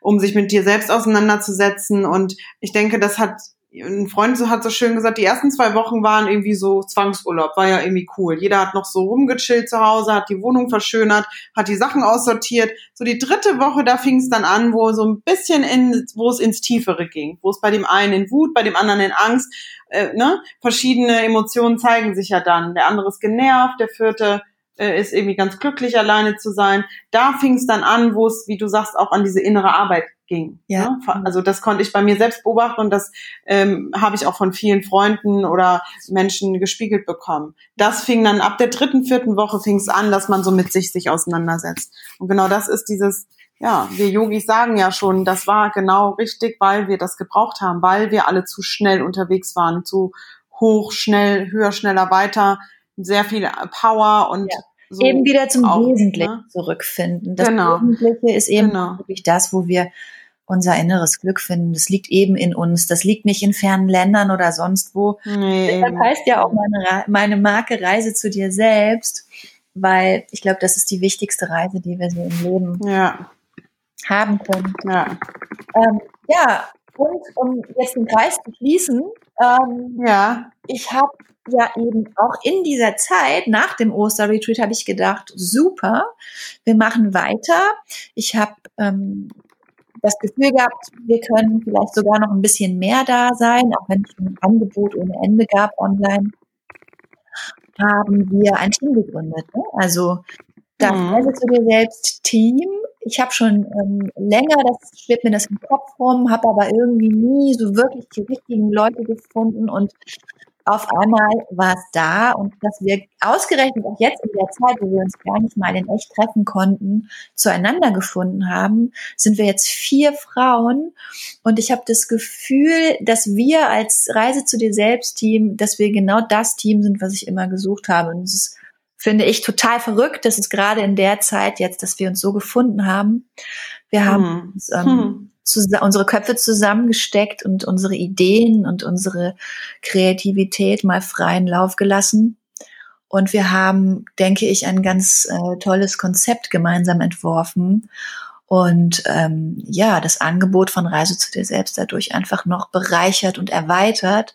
um 0.00 0.18
sich 0.18 0.34
mit 0.34 0.52
dir 0.52 0.62
selbst 0.62 0.90
auseinanderzusetzen. 0.90 2.04
Und 2.04 2.36
ich 2.60 2.72
denke, 2.72 2.98
das 3.00 3.18
hat 3.18 3.40
ein 3.72 4.08
Freund 4.08 4.36
hat 4.48 4.64
so 4.64 4.70
schön 4.70 4.96
gesagt, 4.96 5.18
die 5.18 5.24
ersten 5.24 5.52
zwei 5.52 5.74
Wochen 5.74 6.02
waren 6.02 6.26
irgendwie 6.26 6.54
so 6.54 6.82
Zwangsurlaub, 6.82 7.56
war 7.56 7.68
ja 7.68 7.80
irgendwie 7.80 8.08
cool. 8.18 8.36
Jeder 8.40 8.60
hat 8.60 8.74
noch 8.74 8.84
so 8.84 9.02
rumgechillt 9.02 9.68
zu 9.68 9.78
Hause, 9.78 10.12
hat 10.12 10.28
die 10.28 10.42
Wohnung 10.42 10.68
verschönert, 10.68 11.26
hat 11.54 11.68
die 11.68 11.76
Sachen 11.76 12.02
aussortiert. 12.02 12.72
So 12.94 13.04
die 13.04 13.18
dritte 13.18 13.60
Woche, 13.60 13.84
da 13.84 13.96
fing 13.96 14.18
es 14.18 14.28
dann 14.28 14.44
an, 14.44 14.72
wo 14.72 14.90
so 14.92 15.04
ein 15.04 15.22
bisschen 15.22 15.62
in, 15.62 16.04
wo 16.16 16.30
es 16.30 16.40
ins 16.40 16.60
Tiefere 16.60 17.08
ging, 17.08 17.38
wo 17.42 17.50
es 17.50 17.60
bei 17.60 17.70
dem 17.70 17.86
einen 17.86 18.12
in 18.12 18.30
Wut, 18.32 18.54
bei 18.54 18.64
dem 18.64 18.74
anderen 18.74 19.00
in 19.00 19.12
Angst, 19.12 19.54
äh, 19.90 20.12
ne? 20.14 20.42
Verschiedene 20.60 21.24
Emotionen 21.24 21.78
zeigen 21.78 22.16
sich 22.16 22.30
ja 22.30 22.40
dann. 22.40 22.74
Der 22.74 22.88
andere 22.88 23.08
ist 23.08 23.20
genervt, 23.20 23.78
der 23.78 23.88
vierte 23.88 24.42
äh, 24.80 24.98
ist 24.98 25.12
irgendwie 25.12 25.36
ganz 25.36 25.58
glücklich, 25.58 25.98
alleine 25.98 26.36
zu 26.36 26.52
sein. 26.52 26.84
Da 27.10 27.34
fing 27.34 27.56
es 27.56 27.66
dann 27.66 27.84
an, 27.84 28.14
wo 28.14 28.26
es, 28.26 28.44
wie 28.46 28.56
du 28.56 28.66
sagst, 28.66 28.96
auch 28.96 29.12
an 29.12 29.24
diese 29.24 29.40
innere 29.40 29.74
Arbeit 29.74 30.04
ging. 30.26 30.60
Ja. 30.68 30.98
Ne? 31.06 31.22
Also 31.24 31.42
das 31.42 31.60
konnte 31.60 31.82
ich 31.82 31.92
bei 31.92 32.02
mir 32.02 32.16
selbst 32.16 32.44
beobachten 32.44 32.80
und 32.80 32.90
das 32.90 33.12
ähm, 33.46 33.90
habe 33.94 34.16
ich 34.16 34.26
auch 34.26 34.36
von 34.36 34.54
vielen 34.54 34.82
Freunden 34.82 35.44
oder 35.44 35.82
Menschen 36.08 36.58
gespiegelt 36.58 37.04
bekommen. 37.04 37.54
Das 37.76 38.04
fing 38.04 38.24
dann 38.24 38.40
ab 38.40 38.56
der 38.56 38.68
dritten, 38.68 39.04
vierten 39.04 39.36
Woche 39.36 39.60
fing 39.60 39.76
es 39.76 39.88
an, 39.88 40.10
dass 40.10 40.28
man 40.28 40.42
so 40.42 40.50
mit 40.50 40.72
sich 40.72 40.92
sich 40.92 41.10
auseinandersetzt. 41.10 41.94
Und 42.18 42.28
genau 42.28 42.48
das 42.48 42.68
ist 42.68 42.86
dieses, 42.86 43.28
ja, 43.58 43.86
wir 43.90 44.08
Yogis 44.08 44.46
sagen 44.46 44.78
ja 44.78 44.90
schon, 44.92 45.26
das 45.26 45.46
war 45.46 45.70
genau 45.72 46.10
richtig, 46.12 46.56
weil 46.58 46.88
wir 46.88 46.96
das 46.96 47.18
gebraucht 47.18 47.60
haben, 47.60 47.82
weil 47.82 48.10
wir 48.10 48.26
alle 48.26 48.44
zu 48.44 48.62
schnell 48.62 49.02
unterwegs 49.02 49.54
waren, 49.54 49.84
zu 49.84 50.12
hoch, 50.58 50.92
schnell, 50.92 51.50
höher, 51.50 51.72
schneller, 51.72 52.10
weiter, 52.10 52.58
sehr 52.96 53.24
viel 53.24 53.48
Power 53.70 54.30
und 54.30 54.50
ja. 54.52 54.60
So 54.90 55.06
eben 55.06 55.24
wieder 55.24 55.48
zum 55.48 55.64
auch, 55.64 55.88
Wesentlichen 55.88 56.30
ne? 56.30 56.44
zurückfinden. 56.48 57.36
Das 57.36 57.48
genau. 57.48 57.80
Wesentliche 57.80 58.36
ist 58.36 58.48
eben 58.48 58.68
genau. 58.68 58.98
wirklich 58.98 59.22
das, 59.22 59.52
wo 59.52 59.68
wir 59.68 59.90
unser 60.46 60.76
inneres 60.76 61.20
Glück 61.20 61.40
finden. 61.40 61.72
Das 61.72 61.88
liegt 61.88 62.10
eben 62.10 62.36
in 62.36 62.56
uns. 62.56 62.88
Das 62.88 63.04
liegt 63.04 63.24
nicht 63.24 63.44
in 63.44 63.52
fernen 63.52 63.88
Ländern 63.88 64.32
oder 64.32 64.50
sonst 64.50 64.96
wo. 64.96 65.20
Nee. 65.24 65.80
Das 65.80 65.92
heißt 65.94 66.22
ja 66.26 66.44
auch 66.44 66.52
meine, 66.52 67.04
meine 67.06 67.36
Marke 67.36 67.80
Reise 67.80 68.14
zu 68.14 68.30
dir 68.30 68.50
selbst, 68.50 69.28
weil 69.74 70.24
ich 70.32 70.40
glaube, 70.40 70.58
das 70.60 70.76
ist 70.76 70.90
die 70.90 71.00
wichtigste 71.00 71.48
Reise, 71.48 71.80
die 71.80 72.00
wir 72.00 72.10
so 72.10 72.22
im 72.24 72.42
Leben 72.42 72.80
ja. 72.84 73.30
haben 74.08 74.40
können. 74.40 74.74
Ja. 74.84 75.16
Ähm, 75.76 76.00
ja, 76.26 76.68
und 76.96 77.22
um 77.36 77.62
jetzt 77.78 77.94
den 77.94 78.06
Kreis 78.06 78.36
zu 78.44 78.52
schließen, 78.56 79.02
ähm, 79.40 80.02
ja. 80.04 80.50
ich 80.66 80.90
habe 80.90 81.12
ja 81.48 81.70
eben 81.76 82.04
auch 82.16 82.34
in 82.44 82.62
dieser 82.64 82.96
Zeit 82.96 83.46
nach 83.46 83.76
dem 83.76 83.92
Osterretreat 83.92 84.58
habe 84.58 84.72
ich 84.72 84.84
gedacht, 84.84 85.32
super, 85.34 86.04
wir 86.64 86.74
machen 86.74 87.14
weiter. 87.14 87.74
Ich 88.14 88.36
habe 88.36 88.54
ähm, 88.78 89.28
das 90.02 90.18
Gefühl 90.18 90.52
gehabt, 90.52 90.88
wir 91.06 91.20
können 91.20 91.62
vielleicht 91.62 91.94
sogar 91.94 92.20
noch 92.20 92.30
ein 92.30 92.42
bisschen 92.42 92.78
mehr 92.78 93.04
da 93.04 93.30
sein, 93.34 93.72
auch 93.78 93.88
wenn 93.88 94.04
es 94.08 94.18
ein 94.18 94.36
Angebot 94.40 94.94
ohne 94.94 95.14
Ende 95.22 95.46
gab 95.46 95.76
online, 95.78 96.30
haben 97.78 98.30
wir 98.30 98.56
ein 98.56 98.70
Team 98.70 98.92
gegründet. 98.92 99.44
Ne? 99.54 99.62
Also 99.72 100.18
das 100.78 100.92
mhm. 100.92 101.14
also 101.14 101.30
zu 101.32 101.46
dir 101.46 101.62
selbst 101.64 102.22
Team. 102.22 102.68
Ich 103.00 103.18
habe 103.18 103.32
schon 103.32 103.66
ähm, 103.80 104.10
länger, 104.16 104.56
das 104.66 105.00
schwebt 105.00 105.24
mir 105.24 105.30
das 105.30 105.46
im 105.46 105.58
Kopf 105.60 105.98
rum, 105.98 106.30
habe 106.30 106.48
aber 106.48 106.66
irgendwie 106.66 107.08
nie 107.08 107.54
so 107.54 107.74
wirklich 107.74 108.06
die 108.14 108.22
richtigen 108.22 108.70
Leute 108.70 109.02
gefunden 109.02 109.70
und 109.70 109.92
auf 110.70 110.88
einmal 110.92 111.30
war 111.50 111.74
es 111.74 111.84
da 111.92 112.32
und 112.32 112.54
dass 112.62 112.78
wir 112.80 113.02
ausgerechnet 113.20 113.84
auch 113.84 113.96
jetzt 113.98 114.22
in 114.24 114.30
der 114.32 114.48
Zeit, 114.50 114.80
wo 114.80 114.90
wir 114.90 115.00
uns 115.00 115.18
gar 115.18 115.40
nicht 115.40 115.56
mal 115.56 115.74
in 115.76 115.88
echt 115.88 116.12
treffen 116.14 116.44
konnten, 116.44 117.10
zueinander 117.34 117.90
gefunden 117.90 118.48
haben, 118.48 118.92
sind 119.16 119.38
wir 119.38 119.44
jetzt 119.44 119.68
vier 119.68 120.12
Frauen 120.12 120.94
und 121.42 121.58
ich 121.58 121.70
habe 121.70 121.82
das 121.86 122.08
Gefühl, 122.08 122.96
dass 123.00 123.34
wir 123.34 123.68
als 123.68 124.08
Reise 124.14 124.44
zu 124.44 124.58
dir 124.58 124.72
selbst 124.72 125.16
Team, 125.16 125.56
dass 125.56 125.78
wir 125.78 125.90
genau 125.92 126.20
das 126.20 126.56
Team 126.56 126.82
sind, 126.82 127.00
was 127.00 127.14
ich 127.14 127.26
immer 127.26 127.48
gesucht 127.48 127.88
habe 127.88 128.10
und 128.10 128.22
es 128.22 128.34
ist 128.34 128.56
finde 128.96 129.24
ich 129.24 129.40
total 129.40 129.80
verrückt, 129.80 130.26
dass 130.26 130.38
es 130.38 130.50
gerade 130.50 130.82
in 130.82 130.94
der 130.94 131.20
Zeit 131.20 131.58
jetzt, 131.58 131.82
dass 131.82 131.98
wir 131.98 132.08
uns 132.08 132.20
so 132.20 132.34
gefunden 132.34 132.84
haben. 132.84 133.30
Wir 133.88 134.04
haben 134.04 134.24
hm. 134.24 134.52
uns, 134.52 134.70
ähm, 134.70 134.84
hm 134.84 135.29
unsere 135.56 136.06
Köpfe 136.06 136.36
zusammengesteckt 136.36 137.44
und 137.44 137.64
unsere 137.64 137.94
Ideen 137.94 138.66
und 138.66 138.82
unsere 138.82 139.34
Kreativität 139.82 140.84
mal 140.84 141.00
freien 141.00 141.46
Lauf 141.46 141.76
gelassen. 141.76 142.36
Und 143.08 143.32
wir 143.32 143.50
haben, 143.50 144.04
denke 144.18 144.46
ich, 144.46 144.66
ein 144.66 144.82
ganz 144.82 145.26
äh, 145.28 145.58
tolles 145.58 145.98
Konzept 145.98 146.50
gemeinsam 146.50 147.00
entworfen 147.00 147.88
und 148.46 149.04
ähm, 149.06 149.62
ja, 149.64 150.00
das 150.00 150.20
Angebot 150.20 150.70
von 150.70 150.86
Reise 150.86 151.16
zu 151.16 151.30
dir 151.30 151.44
selbst 151.44 151.78
dadurch 151.78 152.14
einfach 152.14 152.46
noch 152.46 152.70
bereichert 152.70 153.38
und 153.38 153.48
erweitert. 153.48 154.34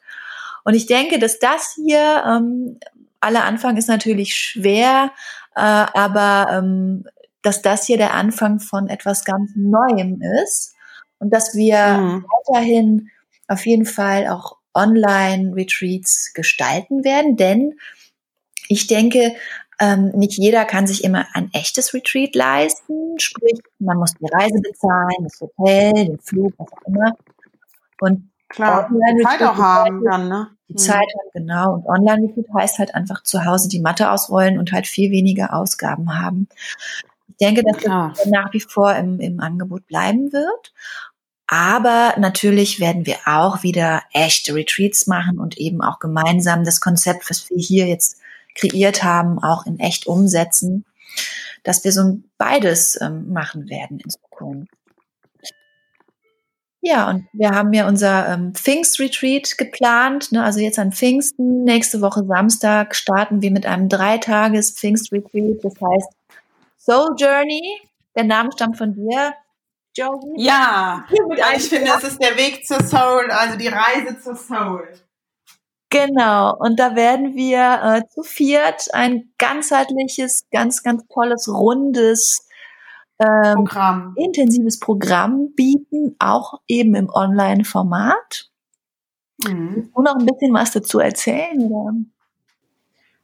Und 0.63 0.73
ich 0.73 0.86
denke, 0.86 1.19
dass 1.19 1.38
das 1.39 1.75
hier, 1.75 2.23
ähm, 2.25 2.80
aller 3.19 3.43
Anfang 3.43 3.75
ist 3.75 3.89
natürlich 3.89 4.34
schwer, 4.34 5.12
äh, 5.56 5.60
aber 5.60 6.47
ähm, 6.49 7.06
dass 7.41 7.62
das 7.62 7.86
hier 7.86 7.97
der 7.97 8.13
Anfang 8.13 8.62
von 8.62 8.88
etwas 8.88 9.25
ganz 9.25 9.51
Neuem 9.56 10.21
ist 10.43 10.75
und 11.19 11.32
dass 11.32 11.56
wir 11.56 11.97
mhm. 11.97 12.25
weiterhin 12.25 13.10
auf 13.47 13.65
jeden 13.65 13.86
Fall 13.86 14.28
auch 14.28 14.58
Online-Retreats 14.73 16.34
gestalten 16.34 17.04
werden, 17.04 17.38
denn 17.38 17.75
ich 18.67 18.88
denke, 18.88 19.36
ähm, 19.80 20.12
nicht 20.15 20.38
jeder 20.38 20.65
kann 20.65 20.88
sich 20.88 21.04
immer 21.04 21.25
ein 21.34 21.49
echtes 21.54 21.93
Retreat 21.93 22.34
leisten, 22.36 23.19
sprich, 23.19 23.60
man 23.80 23.97
muss 23.97 24.13
die 24.13 24.28
Reise 24.32 24.62
bezahlen, 24.62 25.23
das 25.23 25.39
Hotel, 25.41 25.93
den 25.93 26.19
Flug, 26.19 26.54
was 26.58 26.71
auch 26.71 26.88
immer. 26.88 27.17
Und 27.99 28.32
Klar, 28.47 28.89
die 28.89 29.23
Zeit 29.23 29.41
auch 29.41 29.58
haben 29.58 30.04
dann, 30.04 30.30
ne? 30.30 30.47
Die 30.69 30.73
mhm. 30.73 30.78
Zeit 30.78 30.95
haben, 30.99 31.30
genau. 31.34 31.73
Und 31.73 31.86
Online-Retreat 31.88 32.45
heißt 32.54 32.80
halt 32.80 32.95
einfach 32.95 33.23
zu 33.23 33.43
Hause 33.43 33.69
die 33.69 33.82
Matte 33.82 34.12
ausrollen 34.12 34.58
und 34.58 34.71
halt 34.71 34.88
viel 34.88 35.12
weniger 35.12 35.54
Ausgaben 35.54 36.17
haben. 36.19 36.47
Ich 37.28 37.38
denke, 37.38 37.64
dass 37.64 37.82
Klar. 37.82 38.14
das 38.16 38.26
nach 38.28 38.54
wie 38.54 38.60
vor 38.60 38.96
im, 38.96 39.20
im 39.20 39.40
Angebot 39.40 39.88
bleiben 39.88 40.32
wird. 40.32 40.74
Aber 41.48 42.16
natürlich 42.18 42.80
werden 42.80 43.06
wir 43.06 43.18
auch 43.26 43.62
wieder 43.62 44.02
echte 44.14 44.56
Retreats 44.56 45.06
machen 45.06 45.40
und 45.40 45.58
eben 45.58 45.82
auch 45.82 46.00
gemeinsam 46.00 46.64
das 46.64 46.82
Konzept, 46.82 47.30
was 47.30 47.50
wir 47.50 47.58
hier 47.58 47.88
jetzt 47.88 48.20
kreiert 48.56 49.04
haben, 49.04 49.38
auch 49.44 49.66
in 49.66 49.80
echt 49.80 50.08
umsetzen, 50.08 50.86
dass 51.64 51.84
wir 51.84 51.92
so 51.92 52.20
beides 52.38 53.00
ähm, 53.00 53.32
machen 53.32 53.70
werden 53.70 54.00
in 54.00 54.10
Zukunft. 54.10 54.72
Ja, 56.82 57.10
und 57.10 57.26
wir 57.34 57.50
haben 57.50 57.74
ja 57.74 57.88
unser 57.88 58.30
ähm, 58.30 58.54
Pfingst-Retreat 58.54 59.58
geplant. 59.58 60.32
Ne? 60.32 60.44
Also 60.44 60.60
jetzt 60.60 60.78
an 60.78 60.92
Pfingsten, 60.92 61.64
nächste 61.64 62.00
Woche 62.00 62.24
Samstag 62.26 62.96
starten 62.96 63.42
wir 63.42 63.50
mit 63.50 63.66
einem 63.66 63.90
Dreitages 63.90 64.72
Pfingst-Retreat. 64.72 65.64
Das 65.64 65.74
heißt 65.74 66.14
Soul 66.86 67.15
Journey. 67.17 67.82
Der 68.15 68.26
Name 68.26 68.52
stammt 68.52 68.78
von 68.78 68.93
dir. 68.93 69.34
Joe? 69.98 70.19
Ja, 70.36 71.06
ich 71.56 71.69
finde, 71.69 71.88
das 71.88 72.04
ist 72.04 72.21
der 72.21 72.38
Weg 72.38 72.65
zur 72.65 72.84
Soul, 72.84 73.32
also 73.32 73.58
die 73.58 73.69
Reise 73.69 74.19
zur 74.21 74.36
Soul. 74.36 74.88
Genau, 75.89 76.56
und 76.60 76.78
da 76.78 76.95
werden 76.95 77.36
wir 77.36 77.82
äh, 77.82 78.08
zu 78.10 78.24
viert 78.24 78.93
ein 78.93 79.32
ganzheitliches, 79.38 80.45
ganz, 80.52 80.84
ganz 80.84 81.04
tolles, 81.08 81.48
rundes, 81.48 82.48
ähm, 83.19 83.56
Programm. 83.56 84.13
intensives 84.17 84.80
Programm 84.80 85.54
bieten, 85.56 86.17
auch 86.19 86.60
eben 86.67 86.95
im 86.95 87.10
Online-Format. 87.10 88.50
Mhm. 89.48 89.91
Du 89.95 90.02
noch 90.02 90.17
ein 90.17 90.26
bisschen 90.26 90.54
was 90.54 90.71
dazu 90.71 91.00
erzählen? 91.00 91.62
Oder? 91.71 91.93